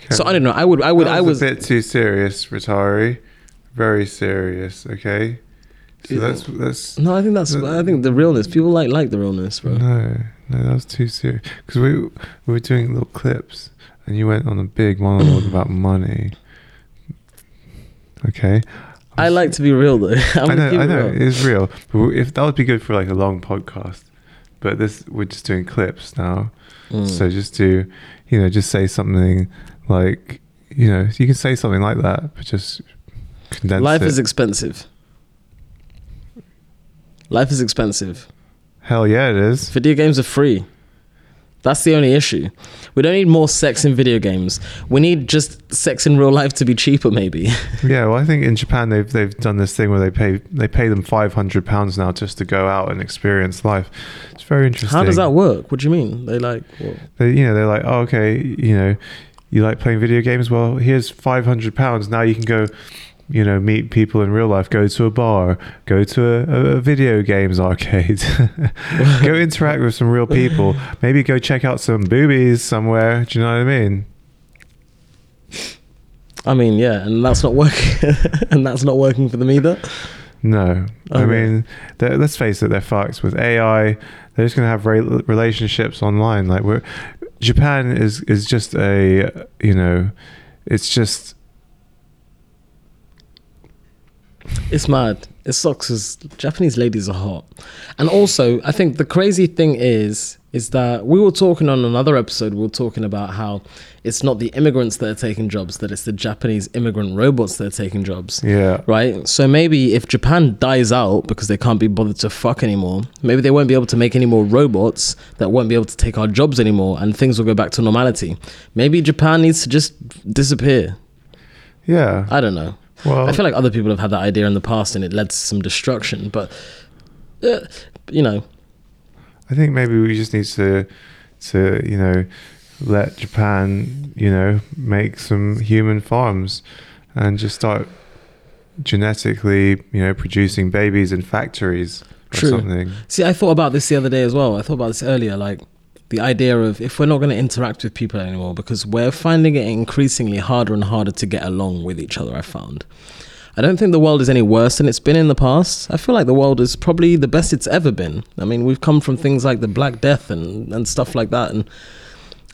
So 0.10 0.26
I 0.26 0.34
don't 0.34 0.44
know. 0.44 0.52
I 0.52 0.66
would, 0.66 0.82
I 0.82 0.92
would, 0.92 1.08
That 1.08 1.14
I 1.18 1.22
was. 1.22 1.42
a 1.42 1.46
bit 1.46 1.62
too 1.62 1.82
serious, 1.82 2.48
Rutare. 2.48 3.20
Very 3.76 4.06
serious. 4.06 4.86
Okay, 4.86 5.40
so 6.04 6.16
that's 6.16 6.44
that's 6.44 7.00
No, 7.00 7.16
I 7.16 7.22
think 7.22 7.34
that's. 7.36 7.56
I 7.56 7.82
think 7.84 8.04
the 8.04 8.12
realness. 8.12 8.46
People 8.48 8.72
like 8.72 8.90
like 8.90 9.12
the 9.12 9.20
realness, 9.20 9.62
bro. 9.62 9.76
no, 9.76 10.18
no, 10.50 10.64
that 10.64 10.74
was 10.74 10.84
too 10.84 11.08
serious 11.08 11.42
because 11.66 11.80
we 11.82 11.94
we 12.02 12.10
were 12.48 12.60
doing 12.60 12.90
little 12.94 13.08
clips, 13.14 13.70
and 14.06 14.18
you 14.18 14.28
went 14.28 14.48
on 14.48 14.60
a 14.60 14.66
big 14.66 15.00
monologue 15.00 15.46
about 15.46 15.70
money. 15.70 16.34
Okay. 18.28 18.62
I 19.18 19.30
like 19.30 19.52
to 19.54 19.62
be 19.62 19.72
real 19.72 19.98
though. 19.98 20.16
I'm 20.36 20.52
I 20.52 20.56
know, 20.56 20.68
I 20.68 20.86
know, 20.86 21.08
real. 21.08 21.22
it's 21.22 21.44
real. 21.44 21.70
But 21.92 22.10
if 22.10 22.34
that 22.34 22.44
would 22.44 22.56
be 22.56 22.64
good 22.64 22.82
for 22.82 22.94
like 22.94 23.10
a 23.10 23.14
long 23.14 23.42
podcast, 23.42 24.04
but 24.60 24.78
this 24.78 25.06
we're 25.08 25.26
just 25.26 25.46
doing 25.46 25.66
clips 25.66 26.18
now. 26.18 26.52
Mm. 26.90 27.10
So 27.10 27.30
just 27.30 27.56
do, 27.56 27.86
you 28.30 28.40
know, 28.40 28.50
just 28.50 28.70
say 28.70 28.88
something 28.88 29.50
like, 29.88 30.42
you 30.70 30.90
know, 30.90 31.08
you 31.18 31.26
can 31.26 31.36
say 31.36 31.56
something 31.56 31.82
like 31.82 31.98
that, 32.00 32.36
but 32.36 32.46
just 32.46 32.82
condense 33.50 33.82
it. 33.82 33.84
Life 33.84 34.02
it. 34.02 34.08
is 34.08 34.20
expensive. 34.20 34.88
Life 37.30 37.52
is 37.52 37.62
expensive. 37.62 38.28
Hell 38.82 39.08
yeah, 39.08 39.30
it 39.30 39.38
is. 39.38 39.70
Video 39.70 39.94
games 39.94 40.20
are 40.20 40.24
free. 40.24 40.66
That's 41.64 41.84
the 41.84 41.96
only 41.96 42.14
issue. 42.14 42.50
We 42.96 43.04
don't 43.04 43.14
need 43.14 43.28
more 43.28 43.48
sex 43.48 43.86
in 43.86 43.94
video 43.94 44.20
games. 44.20 44.60
We 44.90 45.00
need 45.00 45.30
just 45.30 45.74
sex 45.74 46.08
in 46.08 46.18
real 46.18 46.32
life 46.32 46.54
to 46.54 46.66
be 46.66 46.76
cheaper, 46.76 47.12
maybe. 47.12 47.50
Yeah, 47.84 48.06
well, 48.06 48.18
I 48.18 48.26
think 48.26 48.46
in 48.46 48.56
Japan 48.56 48.90
they've 48.90 49.12
they've 49.12 49.36
done 49.38 49.58
this 49.58 49.76
thing 49.76 49.90
where 49.90 50.00
they 50.00 50.12
pay 50.12 50.38
they 50.52 50.68
pay 50.68 50.88
them 50.88 51.02
five 51.02 51.34
hundred 51.34 51.66
pounds 51.66 51.98
now 51.98 52.12
just 52.12 52.38
to 52.38 52.46
go 52.46 52.68
out 52.68 52.92
and 52.92 53.02
experience 53.02 53.66
life. 53.66 53.90
It's 54.32 54.44
very 54.44 54.68
interesting. 54.68 54.90
How 54.96 55.04
does 55.04 55.16
that 55.16 55.32
work? 55.32 55.72
What 55.72 55.80
do 55.80 55.86
you 55.86 55.90
mean? 55.90 56.26
They 56.26 56.38
like 56.38 56.64
what? 56.80 56.98
They, 57.18 57.32
you 57.32 57.44
know, 57.46 57.54
they're 57.54 57.66
like, 57.68 57.82
oh, 57.84 58.02
okay, 58.02 58.38
you 58.38 58.78
know, 58.78 58.96
you 59.50 59.64
like 59.64 59.80
playing 59.80 60.00
video 60.00 60.22
games. 60.22 60.50
Well, 60.52 60.78
here's 60.78 61.10
five 61.10 61.44
hundred 61.46 61.76
pounds. 61.76 62.08
Now 62.08 62.22
you 62.22 62.36
can 62.36 62.44
go, 62.46 62.68
you 63.32 63.44
know, 63.44 63.60
meet 63.60 63.92
people 63.92 64.22
in 64.22 64.32
real 64.32 64.48
life. 64.48 64.70
Go 64.70 64.88
to 64.88 65.06
a 65.06 65.12
bar. 65.12 65.58
Go 65.86 66.04
to 66.04 66.24
a, 66.24 66.76
a 66.78 66.82
video 66.82 67.22
games 67.22 67.60
arcade. 67.60 68.22
go 69.24 69.34
interact 69.34 69.82
with 69.82 69.96
some 69.96 70.10
real 70.10 70.28
people. 70.28 70.76
Maybe 71.02 71.24
go 71.24 71.40
check 71.40 71.64
out 71.64 71.80
some 71.80 72.02
boobies 72.02 72.62
somewhere. 72.62 73.26
Do 73.26 73.40
you 73.40 73.46
know 73.46 73.52
what 73.52 73.62
I 73.62 73.64
mean? 73.64 74.06
I 76.46 76.54
mean, 76.54 76.74
yeah, 76.74 77.06
and 77.06 77.24
that's 77.24 77.44
not 77.44 77.54
working, 77.54 78.10
and 78.52 78.66
that's 78.66 78.84
not 78.84 78.98
working 78.98 79.30
for 79.30 79.38
them 79.38 79.52
either. 79.52 79.80
No, 80.44 80.88
I 81.12 81.26
mean, 81.26 81.66
let's 82.00 82.36
face 82.36 82.64
it, 82.64 82.70
they're 82.70 82.82
fucked 82.82 83.22
with 83.22 83.38
AI. 83.38 83.94
They're 84.36 84.46
just 84.46 84.56
gonna 84.56 84.68
have 84.68 84.88
re- 84.88 85.02
relationships 85.02 86.02
online. 86.02 86.48
Like 86.48 86.64
we're 86.64 86.82
Japan 87.40 87.96
is 87.96 88.22
is 88.24 88.46
just 88.48 88.74
a 88.74 89.48
you 89.62 89.76
know, 89.76 90.10
it's 90.66 90.90
just 90.90 91.36
It's 94.72 94.88
mad. 94.88 95.28
It 95.44 95.54
sucks 95.54 95.88
because 95.88 96.16
Japanese 96.38 96.78
ladies 96.78 97.10
are 97.10 97.16
hot. 97.16 97.46
And 97.98 98.08
also, 98.08 98.62
I 98.64 98.72
think 98.72 98.98
the 98.98 99.06
crazy 99.06 99.48
thing 99.48 99.76
is, 99.76 100.38
is 100.54 100.70
that 100.70 101.06
we 101.06 101.20
were 101.20 101.32
talking 101.32 101.68
on 101.70 101.84
another 101.84 102.16
episode, 102.18 102.54
we 102.54 102.62
were 102.62 102.70
talking 102.70 103.04
about 103.04 103.32
how 103.32 103.62
it's 104.04 104.24
not 104.24 104.40
the 104.40 104.48
immigrants 104.50 104.98
that 104.98 105.10
are 105.10 105.16
taking 105.16 105.50
jobs, 105.50 105.78
that 105.80 105.92
it's 105.92 106.04
the 106.04 106.12
Japanese 106.12 106.70
immigrant 106.74 107.18
robots 107.18 107.58
that 107.58 107.68
are 107.68 107.76
taking 107.84 108.04
jobs. 108.04 108.42
yeah. 108.44 108.82
Right? 108.88 109.28
So 109.28 109.48
maybe 109.48 109.94
if 109.94 110.08
Japan 110.08 110.58
dies 110.60 110.92
out 110.92 111.28
because 111.28 111.48
they 111.48 111.58
can't 111.58 111.80
be 111.80 111.88
bothered 111.88 112.18
to 112.18 112.30
fuck 112.30 112.64
anymore, 112.64 113.02
maybe 113.22 113.42
they 113.42 113.52
won't 113.52 113.68
be 113.68 113.74
able 113.74 113.86
to 113.88 113.98
make 113.98 114.16
any 114.16 114.26
more 114.26 114.44
robots 114.44 115.16
that 115.38 115.50
won't 115.50 115.70
be 115.70 115.76
able 115.76 115.86
to 115.86 115.98
take 115.98 116.18
our 116.18 116.28
jobs 116.28 116.60
anymore 116.60 116.98
and 117.02 117.16
things 117.16 117.40
will 117.40 117.46
go 117.46 117.54
back 117.54 117.72
to 117.72 117.82
normality. 117.82 118.38
Maybe 118.76 119.02
Japan 119.02 119.42
needs 119.42 119.64
to 119.64 119.70
just 119.70 119.94
disappear. 120.34 120.98
Yeah. 121.86 122.28
I 122.30 122.42
don't 122.42 122.56
know. 122.56 122.76
Well, 123.06 123.28
I 123.28 123.32
feel 123.32 123.44
like 123.44 123.54
other 123.54 123.72
people 123.72 123.90
have 123.90 124.00
had 124.00 124.12
that 124.12 124.22
idea 124.22 124.46
in 124.46 124.54
the 124.54 124.62
past 124.62 124.96
and 124.96 125.04
it 125.04 125.14
led 125.14 125.30
to 125.30 125.36
some 125.36 125.62
destruction. 125.62 126.30
But, 126.30 126.52
uh, 127.44 127.62
you 128.12 128.22
know, 128.22 128.44
I 129.50 129.56
think 129.56 129.74
maybe 129.74 130.00
we 130.00 130.16
just 130.16 130.34
need 130.34 130.46
to 130.46 130.86
to 131.42 131.82
you 131.84 131.98
know 131.98 132.26
let 132.80 133.18
Japan 133.18 134.14
you 134.16 134.32
know 134.32 134.62
make 134.78 135.20
some 135.20 135.60
human 135.60 136.00
farms 136.00 136.64
and 137.16 137.38
just 137.38 137.56
start 137.56 137.88
genetically 138.82 139.84
you 139.92 140.02
know 140.02 140.14
producing 140.14 140.72
babies 140.72 141.12
in 141.12 141.22
factories 141.22 142.04
or 142.34 142.38
True. 142.38 142.50
something. 142.50 142.92
see, 143.08 143.24
I 143.24 143.34
thought 143.34 143.52
about 143.52 143.74
this 143.74 143.90
the 143.90 143.98
other 143.98 144.10
day 144.10 144.24
as 144.24 144.34
well. 144.34 144.58
I 144.58 144.62
thought 144.62 144.76
about 144.76 144.88
this 144.88 145.04
earlier. 145.04 145.36
Like, 145.36 145.62
the 146.12 146.20
idea 146.20 146.58
of 146.58 146.80
if 146.80 147.00
we're 147.00 147.08
not 147.08 147.18
going 147.18 147.32
to 147.32 147.36
interact 147.38 147.84
with 147.84 147.94
people 147.94 148.20
anymore 148.20 148.54
because 148.54 148.86
we're 148.86 149.12
finding 149.12 149.56
it 149.56 149.68
increasingly 149.68 150.38
harder 150.38 150.74
and 150.74 150.84
harder 150.84 151.12
to 151.12 151.26
get 151.26 151.44
along 151.44 151.84
with 151.84 152.00
each 152.00 152.18
other, 152.18 152.36
I 152.36 152.42
found. 152.42 152.86
I 153.58 153.62
don't 153.62 153.78
think 153.78 153.92
the 153.92 154.00
world 154.00 154.22
is 154.22 154.30
any 154.30 154.42
worse 154.42 154.78
than 154.78 154.88
it's 154.88 155.00
been 155.00 155.18
in 155.18 155.28
the 155.28 155.36
past. 155.36 155.92
I 155.92 155.98
feel 155.98 156.16
like 156.16 156.28
the 156.28 156.34
world 156.34 156.62
is 156.62 156.76
probably 156.76 157.18
the 157.18 157.28
best 157.28 157.52
it's 157.52 157.68
ever 157.68 157.92
been. 157.92 158.24
I 158.38 158.46
mean, 158.46 158.64
we've 158.64 158.80
come 158.80 159.02
from 159.02 159.18
things 159.18 159.44
like 159.44 159.60
the 159.60 159.68
Black 159.68 160.00
Death 160.00 160.30
and, 160.30 160.72
and 160.74 160.88
stuff 160.88 161.16
like 161.16 161.32
that. 161.32 161.52
And 161.52 161.70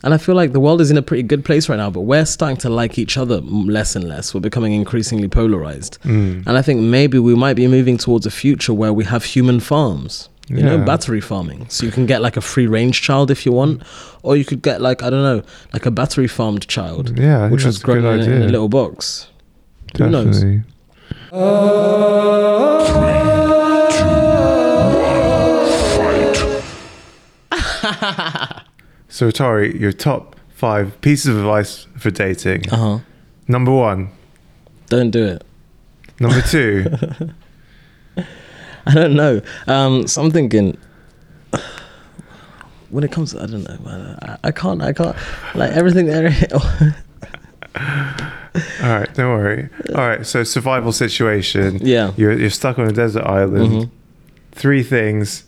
And 0.04 0.14
I 0.14 0.18
feel 0.18 0.36
like 0.36 0.54
the 0.54 0.60
world 0.60 0.80
is 0.82 0.92
in 0.92 0.98
a 0.98 1.02
pretty 1.02 1.24
good 1.24 1.44
place 1.44 1.70
right 1.70 1.78
now, 1.78 1.90
but 1.90 2.02
we're 2.02 2.26
starting 2.26 2.58
to 2.58 2.70
like 2.70 2.98
each 3.00 3.18
other 3.18 3.42
less 3.42 3.96
and 3.96 4.08
less. 4.08 4.34
We're 4.34 4.42
becoming 4.42 4.74
increasingly 4.74 5.28
polarized. 5.28 5.98
Mm. 6.04 6.46
And 6.46 6.58
I 6.58 6.62
think 6.62 6.82
maybe 6.82 7.20
we 7.20 7.36
might 7.36 7.56
be 7.56 7.68
moving 7.68 7.98
towards 7.98 8.26
a 8.26 8.32
future 8.32 8.74
where 8.74 8.94
we 8.94 9.06
have 9.06 9.24
human 9.24 9.60
farms, 9.60 10.30
you 10.48 10.64
know, 10.64 10.78
battery 10.78 11.22
farming. 11.22 11.66
So 11.70 11.86
you 11.86 11.92
can 11.92 12.06
get 12.06 12.22
like 12.22 12.38
a 12.38 12.42
free 12.42 12.68
range 12.68 13.02
child 13.02 13.32
if 13.32 13.46
you 13.46 13.52
want, 13.52 13.84
or 14.24 14.36
you 14.38 14.46
could 14.46 14.62
get 14.62 14.82
like, 14.82 15.04
I 15.04 15.10
don't 15.10 15.24
know, 15.24 15.44
like 15.74 15.86
a 15.86 15.92
battery 15.92 16.28
farmed 16.28 16.68
child, 16.68 17.18
Yeah, 17.20 17.50
which 17.50 17.66
was 17.66 17.76
that's 17.80 17.84
a 17.84 17.86
good 17.86 18.02
grown 18.02 18.20
in, 18.22 18.32
a- 18.32 18.36
in 18.36 18.42
a 18.44 18.48
little 18.48 18.70
box. 18.70 19.28
Who 19.98 20.10
knows? 20.10 20.42
Definitely. 20.42 20.64
So, 29.10 29.32
Tari, 29.32 29.80
your 29.80 29.92
top 29.94 30.36
five 30.50 31.00
pieces 31.02 31.28
of 31.28 31.38
advice 31.38 31.88
for 31.98 32.12
dating. 32.12 32.70
Uh 32.72 32.76
huh. 32.78 33.00
Number 33.48 33.72
one. 33.72 34.10
Don't 34.88 35.12
do 35.12 35.26
it. 35.26 35.44
Number 36.20 36.42
two. 36.42 36.86
I 38.88 38.94
don't 38.94 39.16
know. 39.16 39.42
Um, 39.68 40.08
so 40.08 40.22
I'm 40.24 40.32
thinking. 40.32 40.78
When 42.90 43.04
it 43.04 43.12
comes, 43.12 43.34
to, 43.34 43.44
I 43.44 43.48
don't 43.48 43.64
know. 43.64 44.18
I, 44.22 44.38
I 44.46 44.52
can't. 44.52 44.82
I 44.82 44.94
can't. 44.94 45.16
Like 45.56 45.72
everything 45.74 46.06
there. 46.06 46.34
All 47.76 48.90
right, 48.90 49.14
don't 49.14 49.30
worry. 49.38 49.70
All 49.90 50.08
right, 50.08 50.26
so 50.26 50.44
survival 50.44 50.92
situation. 50.92 51.80
yeah. 51.82 52.14
You're 52.18 52.34
you're 52.34 52.50
stuck 52.50 52.80
on 52.80 52.88
a 52.88 52.92
desert 52.94 53.24
island. 53.24 53.72
Mhm. 53.72 53.90
Three 54.54 54.84
things. 54.84 55.44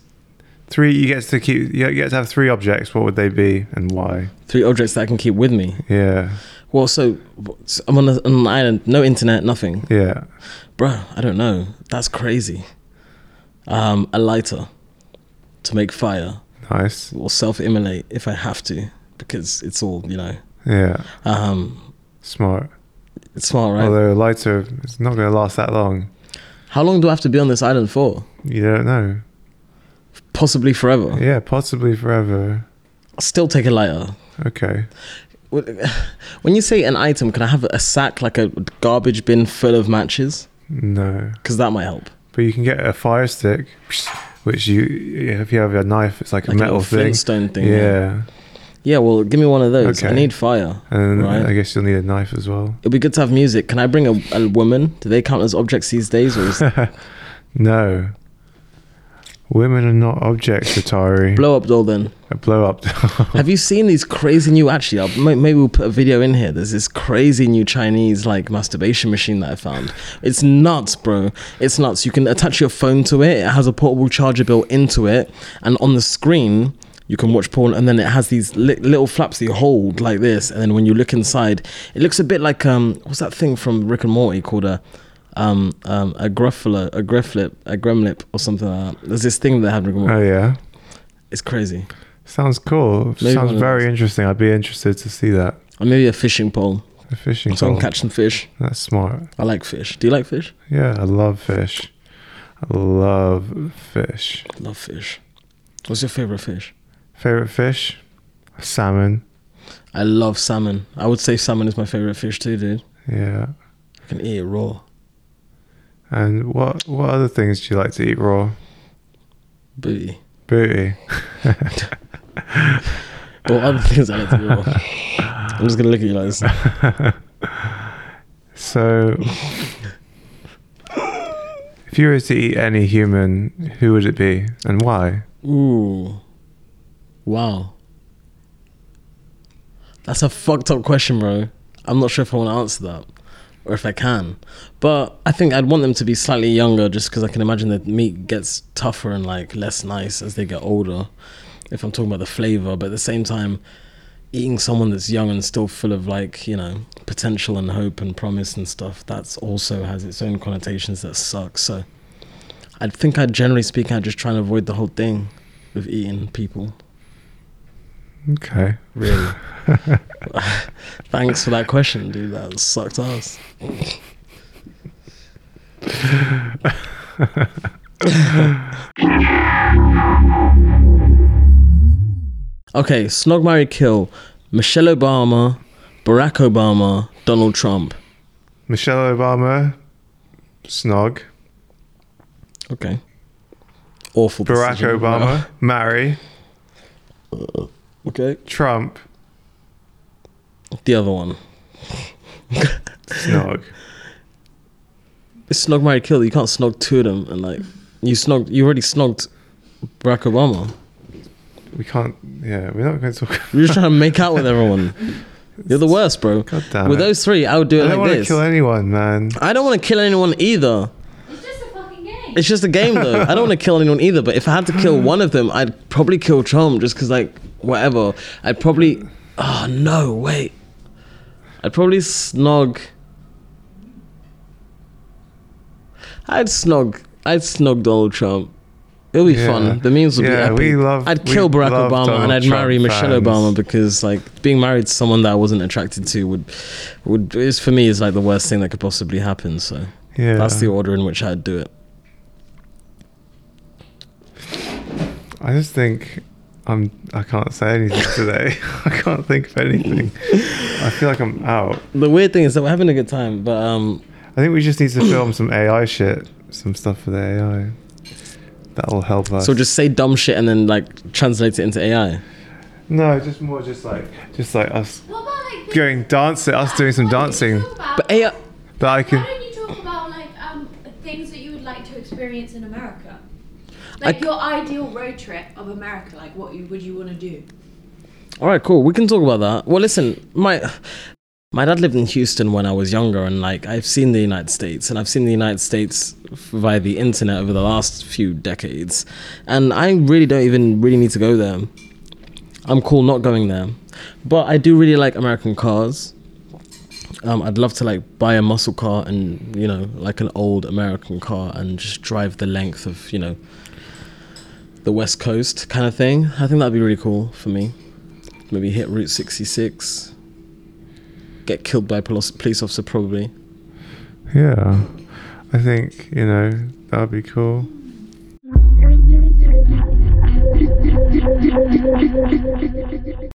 Three. 0.68 0.92
You 0.94 1.06
get 1.08 1.22
to 1.24 1.40
keep. 1.40 1.72
You 1.74 1.90
get 1.92 2.10
to 2.10 2.16
have 2.16 2.28
three 2.28 2.48
objects. 2.48 2.94
What 2.94 3.04
would 3.04 3.16
they 3.16 3.28
be 3.30 3.66
and 3.72 3.90
why? 3.90 4.28
Three 4.46 4.62
objects 4.62 4.94
that 4.94 5.00
I 5.02 5.06
can 5.06 5.16
keep 5.16 5.34
with 5.34 5.50
me. 5.50 5.74
Yeah. 5.88 6.30
Well, 6.72 6.86
so, 6.86 7.16
so 7.64 7.82
I'm 7.88 7.98
on, 7.98 8.08
a, 8.08 8.12
on 8.24 8.32
an 8.32 8.46
island, 8.46 8.80
no 8.86 9.02
internet, 9.02 9.42
nothing. 9.42 9.84
Yeah. 9.90 10.24
Bro, 10.76 11.00
I 11.16 11.20
don't 11.20 11.36
know. 11.36 11.66
That's 11.88 12.06
crazy. 12.06 12.64
Um, 13.70 14.08
a 14.12 14.18
lighter 14.18 14.68
to 15.62 15.74
make 15.76 15.92
fire 15.92 16.40
Nice. 16.70 17.12
or 17.12 17.30
self-immolate 17.30 18.06
if 18.10 18.26
I 18.28 18.32
have 18.32 18.62
to, 18.64 18.90
because 19.18 19.62
it's 19.62 19.82
all 19.82 20.02
you 20.08 20.16
know. 20.16 20.36
Yeah. 20.66 21.02
Um, 21.24 21.94
Smart. 22.22 22.68
it's 23.36 23.48
smart, 23.48 23.74
right? 23.78 23.84
Although 23.86 24.12
a 24.12 24.14
lighter 24.14 24.66
is 24.84 24.98
not 25.00 25.14
going 25.16 25.30
to 25.30 25.38
last 25.38 25.56
that 25.56 25.72
long. 25.72 26.10
How 26.70 26.82
long 26.82 27.00
do 27.00 27.08
I 27.08 27.12
have 27.12 27.20
to 27.22 27.28
be 27.28 27.38
on 27.38 27.48
this 27.48 27.62
island 27.62 27.90
for? 27.90 28.24
You 28.44 28.62
don't 28.62 28.84
know. 28.86 29.20
Possibly 30.32 30.72
forever. 30.72 31.16
Yeah, 31.20 31.40
possibly 31.40 31.96
forever. 31.96 32.64
I'll 33.14 33.20
still 33.22 33.48
take 33.48 33.66
a 33.66 33.70
lighter. 33.70 34.14
Okay. 34.46 34.86
When 36.42 36.54
you 36.54 36.60
say 36.62 36.84
an 36.84 36.96
item, 36.96 37.32
can 37.32 37.42
I 37.42 37.46
have 37.48 37.64
a 37.64 37.78
sack, 37.80 38.22
like 38.22 38.38
a 38.38 38.48
garbage 38.80 39.24
bin 39.24 39.46
full 39.46 39.74
of 39.74 39.88
matches? 39.88 40.46
No. 40.68 41.30
Because 41.34 41.56
that 41.56 41.72
might 41.72 41.84
help. 41.84 42.08
But 42.32 42.42
you 42.44 42.52
can 42.52 42.62
get 42.62 42.84
a 42.84 42.92
fire 42.92 43.26
stick, 43.26 43.66
which 44.44 44.66
you, 44.66 44.84
if 45.40 45.52
you 45.52 45.58
have 45.60 45.74
a 45.74 45.82
knife, 45.84 46.20
it's 46.20 46.32
like 46.32 46.46
a 46.46 46.50
Like 46.52 46.56
a 46.56 46.60
metal 46.60 46.76
little 46.76 46.84
thing. 46.84 46.98
Flintstone 47.00 47.48
thing. 47.48 47.66
Yeah. 47.66 48.22
Yeah, 48.82 48.98
well, 48.98 49.24
give 49.24 49.38
me 49.38 49.44
one 49.46 49.60
of 49.60 49.72
those. 49.72 50.02
I 50.02 50.12
need 50.12 50.32
fire. 50.32 50.80
And 50.90 51.22
Right. 51.22 51.44
I 51.44 51.52
guess 51.52 51.74
you'll 51.74 51.84
need 51.84 51.96
a 51.96 52.02
knife 52.02 52.32
as 52.32 52.48
well. 52.48 52.74
It'd 52.80 52.92
be 52.92 52.98
good 52.98 53.12
to 53.14 53.20
have 53.20 53.30
music. 53.30 53.68
Can 53.68 53.78
I 53.78 53.86
bring 53.86 54.06
a, 54.06 54.14
a 54.34 54.48
woman? 54.48 54.96
Do 55.00 55.08
they 55.10 55.20
count 55.20 55.42
as 55.42 55.54
objects 55.54 55.90
these 55.90 56.08
days? 56.08 56.38
Or 56.38 56.48
is 56.48 56.62
no. 57.54 58.08
Women 59.52 59.84
are 59.84 59.92
not 59.92 60.22
objects, 60.22 60.76
Atari. 60.76 61.34
blow 61.34 61.56
up 61.56 61.66
doll 61.66 61.82
then? 61.82 62.12
A 62.30 62.36
blow 62.36 62.64
up. 62.64 62.84
Have 63.34 63.48
you 63.48 63.56
seen 63.56 63.88
these 63.88 64.04
crazy 64.04 64.52
new? 64.52 64.70
Actually, 64.70 65.00
I'll, 65.00 65.34
maybe 65.34 65.54
we'll 65.54 65.68
put 65.68 65.86
a 65.86 65.90
video 65.90 66.20
in 66.20 66.34
here. 66.34 66.52
There's 66.52 66.70
this 66.70 66.86
crazy 66.86 67.48
new 67.48 67.64
Chinese 67.64 68.24
like 68.24 68.48
masturbation 68.48 69.10
machine 69.10 69.40
that 69.40 69.50
I 69.50 69.54
found. 69.56 69.92
It's 70.22 70.44
nuts, 70.44 70.94
bro. 70.94 71.32
It's 71.58 71.80
nuts. 71.80 72.06
You 72.06 72.12
can 72.12 72.28
attach 72.28 72.60
your 72.60 72.68
phone 72.68 73.02
to 73.04 73.22
it. 73.22 73.38
It 73.38 73.48
has 73.48 73.66
a 73.66 73.72
portable 73.72 74.08
charger 74.08 74.44
built 74.44 74.68
into 74.70 75.08
it, 75.08 75.28
and 75.62 75.76
on 75.80 75.94
the 75.94 76.00
screen 76.00 76.72
you 77.08 77.16
can 77.16 77.32
watch 77.32 77.50
porn. 77.50 77.74
And 77.74 77.88
then 77.88 77.98
it 77.98 78.06
has 78.06 78.28
these 78.28 78.54
li- 78.54 78.76
little 78.76 79.08
flaps 79.08 79.40
that 79.40 79.46
you 79.46 79.52
hold 79.52 80.00
like 80.00 80.20
this, 80.20 80.52
and 80.52 80.60
then 80.60 80.74
when 80.74 80.86
you 80.86 80.94
look 80.94 81.12
inside, 81.12 81.66
it 81.96 82.02
looks 82.02 82.20
a 82.20 82.24
bit 82.24 82.40
like 82.40 82.64
um, 82.64 82.94
what's 83.02 83.18
that 83.18 83.34
thing 83.34 83.56
from 83.56 83.88
Rick 83.88 84.04
and 84.04 84.12
Morty 84.12 84.40
called 84.40 84.64
a 84.64 84.80
um 85.36 85.72
um 85.84 86.14
a 86.18 86.28
gruffler, 86.28 86.88
a 86.94 87.02
grifflip, 87.02 87.52
a 87.66 87.76
gremlip, 87.76 88.22
or 88.32 88.38
something 88.38 88.68
like 88.68 88.98
that. 89.00 89.08
There's 89.08 89.22
this 89.22 89.38
thing 89.38 89.62
that 89.62 89.70
had 89.70 89.86
Rick 89.86 89.96
and 89.96 90.06
Morty. 90.06 90.14
oh, 90.14 90.22
yeah. 90.34 90.56
It's 91.30 91.42
crazy. 91.42 91.86
Sounds 92.24 92.58
cool. 92.58 93.14
Maybe 93.20 93.32
Sounds 93.34 93.52
very 93.52 93.86
interesting. 93.86 94.24
I'd 94.26 94.38
be 94.38 94.50
interested 94.52 94.96
to 94.98 95.08
see 95.08 95.30
that. 95.30 95.54
Or 95.80 95.86
maybe 95.86 96.06
a 96.06 96.12
fishing 96.12 96.50
pole, 96.50 96.82
A 97.10 97.16
fishing 97.16 97.50
pole. 97.52 97.56
so 97.56 97.66
I 97.66 97.70
can 97.72 97.80
catch 97.80 98.00
some 98.00 98.10
fish. 98.10 98.48
That's 98.60 98.78
smart. 98.78 99.22
I 99.38 99.44
like 99.44 99.64
fish. 99.64 99.96
Do 99.98 100.06
you 100.06 100.12
like 100.12 100.26
fish? 100.26 100.54
Yeah, 100.70 100.94
I 100.98 101.04
love 101.04 101.40
fish. 101.40 101.92
I 102.62 102.76
love 102.76 103.72
fish. 103.92 104.44
Love 104.60 104.76
fish. 104.76 105.20
What's 105.86 106.02
your 106.02 106.08
favorite 106.10 106.40
fish? 106.40 106.74
Favorite 107.14 107.48
fish? 107.48 107.96
Salmon. 108.58 109.22
I 109.94 110.02
love 110.02 110.38
salmon. 110.38 110.86
I 110.96 111.06
would 111.06 111.20
say 111.20 111.36
salmon 111.36 111.66
is 111.68 111.76
my 111.76 111.86
favorite 111.86 112.14
fish 112.16 112.38
too, 112.38 112.56
dude. 112.56 112.82
Yeah. 113.10 113.46
I 114.04 114.06
can 114.08 114.20
eat 114.20 114.38
it 114.38 114.44
raw. 114.44 114.80
And 116.10 116.52
what 116.52 116.86
what 116.88 117.10
other 117.10 117.28
things 117.28 117.60
do 117.66 117.74
you 117.74 117.80
like 117.80 117.92
to 117.92 118.02
eat 118.02 118.18
raw? 118.18 118.50
Booty. 119.76 120.18
Booty. 120.46 120.94
Or 123.48 123.58
other 123.58 123.78
things 123.78 124.10
I 124.10 124.18
like 124.18 124.30
to 124.30 124.36
eat 124.36 124.48
raw. 124.48 124.64
I'm 125.58 125.64
just 125.64 125.78
gonna 125.78 125.88
look 125.88 126.00
at 126.00 126.06
you 126.06 126.12
like 126.14 126.26
this. 126.26 126.42
So, 128.54 129.16
if 131.86 131.98
you 131.98 132.08
were 132.08 132.20
to 132.20 132.34
eat 132.34 132.58
any 132.58 132.84
human, 132.84 133.72
who 133.80 133.94
would 133.94 134.04
it 134.04 134.16
be 134.16 134.46
and 134.66 134.82
why? 134.82 135.22
Ooh. 135.46 136.20
Wow. 137.24 137.72
That's 140.04 140.22
a 140.22 140.28
fucked 140.28 140.70
up 140.70 140.82
question, 140.84 141.18
bro. 141.20 141.48
I'm 141.86 142.00
not 142.00 142.10
sure 142.10 142.22
if 142.22 142.34
I 142.34 142.36
want 142.36 142.50
to 142.50 142.54
answer 142.54 142.82
that 142.84 143.06
or 143.64 143.74
if 143.74 143.84
I 143.84 143.92
can. 143.92 144.36
But 144.80 145.20
I 145.26 145.32
think 145.32 145.52
I'd 145.52 145.66
want 145.66 145.82
them 145.82 145.94
to 145.94 146.04
be 146.04 146.14
slightly 146.14 146.50
younger 146.50 146.88
just 146.88 147.10
because 147.10 147.22
I 147.22 147.28
can 147.28 147.42
imagine 147.42 147.68
that 147.68 147.86
meat 147.86 148.26
gets 148.26 148.62
tougher 148.74 149.10
and 149.10 149.26
like 149.26 149.54
less 149.54 149.84
nice 149.84 150.22
as 150.22 150.34
they 150.34 150.44
get 150.44 150.62
older. 150.62 151.08
If 151.70 151.84
I'm 151.84 151.92
talking 151.92 152.10
about 152.10 152.18
the 152.18 152.26
flavor, 152.26 152.76
but 152.76 152.86
at 152.86 152.92
the 152.92 152.98
same 152.98 153.22
time, 153.22 153.60
eating 154.32 154.58
someone 154.58 154.90
that's 154.90 155.10
young 155.10 155.30
and 155.30 155.44
still 155.44 155.68
full 155.68 155.92
of 155.92 156.06
like, 156.06 156.46
you 156.46 156.56
know, 156.56 156.80
potential 157.06 157.58
and 157.58 157.70
hope 157.70 158.00
and 158.00 158.16
promise 158.16 158.56
and 158.56 158.68
stuff, 158.68 159.04
that's 159.06 159.36
also 159.38 159.84
has 159.84 160.04
its 160.04 160.22
own 160.22 160.38
connotations 160.38 161.02
that 161.02 161.14
suck. 161.14 161.58
So 161.58 161.84
I 162.80 162.88
think 162.88 163.18
I'd 163.18 163.32
generally 163.32 163.62
speaking, 163.62 163.96
I'd 163.96 164.04
just 164.04 164.18
try 164.18 164.30
and 164.30 164.40
avoid 164.40 164.66
the 164.66 164.74
whole 164.74 164.88
thing 164.88 165.28
with 165.74 165.86
eating 165.86 166.28
people. 166.28 166.72
Okay. 168.32 168.76
Really. 168.94 169.32
Thanks 171.10 171.44
for 171.44 171.50
that 171.50 171.66
question, 171.68 172.10
dude. 172.10 172.32
That 172.32 172.58
sucked 172.60 172.98
ass. 172.98 173.38
okay, 182.74 183.04
Snog 183.06 183.42
Marry 183.44 183.66
Kill. 183.66 184.10
Michelle 184.52 184.86
Obama, 184.86 185.58
Barack 186.04 186.34
Obama, 186.48 187.08
Donald 187.24 187.54
Trump. 187.54 187.94
Michelle 188.68 189.14
Obama, 189.16 189.74
Snog. 190.64 191.22
Okay. 192.72 192.98
Awful. 194.14 194.44
Barack 194.44 194.72
decision. 194.72 194.98
Obama, 194.98 195.46
marry. 195.60 196.18
Uh, 197.32 197.66
Okay. 198.06 198.36
Trump, 198.46 198.98
The 200.84 200.94
other 200.94 201.10
one. 201.10 201.36
Snog. 203.06 203.62
It's 205.48 205.66
Snog 205.66 205.82
Marry 205.82 206.00
Kill. 206.00 206.22
You 206.22 206.30
can't 206.30 206.46
snog 206.46 206.78
two 206.78 207.00
of 207.00 207.04
them 207.06 207.26
and 207.28 207.42
like 207.42 207.58
you 208.02 208.14
snog. 208.14 208.48
You 208.52 208.64
already 208.64 208.82
snogged 208.82 209.26
Barack 209.98 210.18
Obama. 210.30 210.72
We 211.76 211.82
can't. 211.82 212.14
Yeah, 212.40 212.70
we're 212.72 212.84
not 212.84 213.00
going 213.00 213.12
to 213.12 213.26
talk. 213.26 213.40
You're 213.52 213.62
just 213.62 213.72
trying 213.74 213.90
to 213.90 213.90
make 213.90 214.20
out 214.20 214.32
with 214.34 214.46
everyone. 214.46 214.94
You're 215.66 215.78
the 215.80 215.88
worst, 215.88 216.20
bro. 216.20 216.42
God 216.44 216.64
damn 216.70 216.88
With 216.88 217.00
it. 217.00 217.02
those 217.02 217.24
three, 217.24 217.46
I 217.46 217.58
would 217.58 217.66
do 217.68 217.80
it 217.80 217.86
I 217.86 217.88
don't 217.88 217.90
like 217.90 217.98
want 217.98 218.12
to 218.12 218.18
this. 218.20 218.28
kill 218.28 218.40
anyone, 218.40 218.92
man. 218.92 219.32
I 219.40 219.52
don't 219.52 219.64
want 219.66 219.82
to 219.82 219.84
kill 219.86 219.98
anyone 219.98 220.34
either. 220.38 220.88
It's 221.28 221.42
just 221.44 221.62
a 221.62 221.66
fucking 221.74 222.04
game. 222.04 222.34
It's 222.36 222.46
just 222.46 222.62
a 222.62 222.68
game, 222.68 222.94
though. 222.94 223.20
I 223.22 223.34
don't 223.34 223.48
want 223.48 223.58
to 223.58 223.62
kill 223.64 223.80
anyone 223.80 224.00
either. 224.00 224.22
But 224.22 224.36
if 224.36 224.46
I 224.46 224.52
had 224.54 224.66
to 224.68 224.72
kill 224.74 225.00
one 225.12 225.20
of 225.20 225.32
them, 225.32 225.50
I'd 225.50 225.88
probably 225.90 226.18
kill 226.18 226.44
Trump 226.44 226.80
just 226.80 226.94
because, 226.94 227.10
like, 227.10 227.34
whatever. 227.62 228.14
I'd 228.42 228.60
probably. 228.60 229.02
Oh 229.38 229.66
no! 229.68 230.14
Wait. 230.14 230.52
I'd 231.62 231.72
probably 231.72 231.98
snog. 231.98 232.80
I'd 236.26 236.46
snog. 236.46 237.02
I'd 237.26 237.40
snog 237.40 237.82
Donald 237.82 238.12
Trump. 238.12 238.50
It'll 239.12 239.26
be 239.26 239.32
Yeah. 239.34 239.46
fun. 239.48 239.80
The 239.80 239.90
memes 239.90 240.16
will 240.18 240.24
be 240.28 240.30
epic. 240.32 240.58
we 240.58 240.76
love- 240.76 241.08
I'd 241.08 241.24
kill 241.24 241.50
Barack 241.50 241.70
Obama 241.70 242.06
Donald 242.06 242.22
and 242.22 242.32
I'd 242.32 242.42
Trump 242.44 242.60
marry 242.60 242.78
Michelle 242.78 243.10
fans. 243.10 243.26
Obama 243.26 243.54
because, 243.56 244.04
like, 244.04 244.20
being 244.40 244.60
married 244.60 244.86
to 244.86 244.92
someone 244.92 245.22
that 245.22 245.32
I 245.32 245.34
wasn't 245.34 245.62
attracted 245.62 246.06
to 246.08 246.28
would, 246.28 246.44
would 247.04 247.34
is 247.34 247.58
for 247.58 247.72
me 247.72 247.88
is 247.88 248.00
like 248.00 248.14
the 248.14 248.20
worst 248.20 248.48
thing 248.48 248.60
that 248.60 248.68
could 248.68 248.78
possibly 248.78 249.18
happen. 249.18 249.58
So 249.58 249.80
Yeah. 250.16 250.36
that's 250.36 250.60
the 250.60 250.68
order 250.68 250.94
in 250.94 251.04
which 251.04 251.24
I'd 251.24 251.42
do 251.42 251.58
it. 251.58 251.70
I 255.40 255.52
just 255.54 255.72
think 255.74 256.20
I'm. 256.70 256.90
I 257.12 257.22
can't 257.22 257.52
say 257.52 257.74
anything 257.74 258.02
today. 258.14 258.56
I 258.84 258.90
can't 258.90 259.26
think 259.26 259.48
of 259.50 259.56
anything. 259.58 260.10
I 260.82 260.90
feel 260.90 261.08
like 261.08 261.20
I'm 261.20 261.44
out. 261.44 261.80
The 261.94 262.08
weird 262.08 262.32
thing 262.32 262.44
is 262.44 262.54
that 262.54 262.62
we're 262.62 262.68
having 262.70 262.88
a 262.88 262.94
good 262.94 263.08
time, 263.08 263.42
but 263.44 263.56
um, 263.56 264.02
I 264.36 264.40
think 264.40 264.54
we 264.54 264.60
just 264.62 264.80
need 264.80 264.90
to 264.90 265.00
film 265.00 265.32
some 265.32 265.52
AI 265.52 265.84
shit, 265.84 266.28
some 266.50 266.74
stuff 266.74 267.00
for 267.02 267.10
the 267.10 267.18
AI. 267.18 267.70
That'll 268.76 269.02
help 269.02 269.32
us. 269.32 269.44
so 269.46 269.52
just 269.52 269.74
say 269.74 269.88
dumb 269.88 270.14
shit 270.16 270.38
and 270.38 270.48
then 270.48 270.66
like 270.66 271.12
translate 271.12 271.58
it 271.58 271.62
into 271.64 271.80
AI. 271.80 272.20
no, 272.88 273.18
just 273.20 273.40
more, 273.42 273.60
just 273.62 273.84
like, 273.84 274.04
just 274.34 274.54
like 274.54 274.70
us 274.70 275.02
about 275.08 275.24
like 275.24 275.74
going 275.74 276.04
dancing, 276.04 276.54
us 276.54 276.74
doing 276.76 276.92
some 276.92 277.06
Why 277.06 277.10
don't 277.10 277.20
you 277.40 277.58
dancing. 277.58 277.62
But 277.96 278.10
AI, 278.10 278.32
That 278.78 278.88
I 278.88 279.02
can. 279.02 279.18
Why 279.18 279.24
can. 279.24 279.40
don't 279.40 279.48
you 279.48 279.66
talk 279.66 279.78
about 279.80 280.10
like 280.10 280.28
um 280.40 280.68
things 281.02 281.30
that 281.32 281.40
you 281.40 281.52
would 281.52 281.62
like 281.64 281.84
to 281.90 281.98
experience 281.98 282.54
in 282.54 282.62
America? 282.64 283.09
I- 284.02 284.06
Like 284.06 284.20
your 284.20 284.38
ideal 284.38 284.86
road 284.88 285.18
trip 285.18 285.46
of 285.56 285.68
America. 285.68 286.16
Like 286.16 286.34
what 286.36 286.54
you, 286.54 286.66
would 286.66 286.82
you 286.82 286.94
want 286.96 287.08
to 287.08 287.14
do? 287.14 287.42
all 288.40 288.48
right, 288.48 288.62
cool. 288.62 288.82
We 288.82 288.94
can 288.94 289.06
talk 289.06 289.22
about 289.22 289.40
that. 289.40 289.66
Well, 289.70 289.80
listen, 289.82 290.30
my 290.34 290.62
my 291.52 291.64
dad 291.64 291.80
lived 291.80 291.94
in 291.96 292.06
Houston 292.06 292.52
when 292.52 292.64
I 292.64 292.72
was 292.72 292.92
younger, 292.92 293.24
and 293.24 293.40
like 293.40 293.66
I've 293.66 293.84
seen 293.84 294.12
the 294.12 294.20
United 294.20 294.48
States, 294.50 294.88
and 294.88 294.98
I've 294.98 295.08
seen 295.08 295.24
the 295.24 295.32
United 295.32 295.58
States 295.60 296.12
via 296.52 296.78
the 296.80 296.96
internet 296.96 297.38
over 297.42 297.52
the 297.52 297.60
last 297.62 298.04
few 298.04 298.32
decades, 298.32 299.04
and 299.46 299.72
I 299.72 299.92
really 299.92 300.26
don't 300.26 300.42
even 300.42 300.80
really 300.80 300.96
need 300.96 301.10
to 301.10 301.18
go 301.18 301.36
there. 301.36 301.58
I'm 302.66 302.80
cool 302.80 303.02
not 303.02 303.18
going 303.22 303.48
there, 303.48 303.68
but 304.24 304.46
I 304.46 304.56
do 304.58 304.76
really 304.76 304.96
like 304.96 305.16
American 305.16 305.54
cars. 305.56 306.14
Um, 307.24 307.42
I'd 307.42 307.58
love 307.58 307.74
to 307.74 307.84
like 307.84 308.18
buy 308.18 308.34
a 308.34 308.42
muscle 308.42 308.72
car 308.72 309.04
and 309.06 309.54
you 309.54 309.66
know 309.66 309.88
like 309.96 310.20
an 310.22 310.30
old 310.34 310.64
American 310.64 311.20
car 311.20 311.52
and 311.54 311.78
just 311.78 312.00
drive 312.00 312.36
the 312.38 312.46
length 312.46 312.86
of 312.86 313.12
you 313.12 313.18
know 313.18 313.36
the 314.84 314.92
West 314.92 315.20
Coast 315.20 315.68
kind 315.68 315.86
of 315.86 315.94
thing. 315.94 316.26
I 316.38 316.46
think 316.46 316.60
that'd 316.60 316.72
be 316.72 316.80
really 316.80 316.96
cool 316.96 317.28
for 317.32 317.48
me. 317.50 317.72
Maybe 318.50 318.70
hit 318.70 318.88
Route 318.88 319.10
66. 319.10 320.14
Get 321.46 321.64
killed 321.64 321.86
by 321.86 321.98
a 321.98 322.02
police 322.02 322.62
officer 322.62 322.82
probably. 322.82 323.30
Yeah, 324.34 324.84
I 325.52 325.58
think 325.58 326.10
you 326.12 326.26
know 326.26 326.50
that 326.88 327.00
would 327.00 327.10
be 327.10 327.22
cool. 327.22 327.66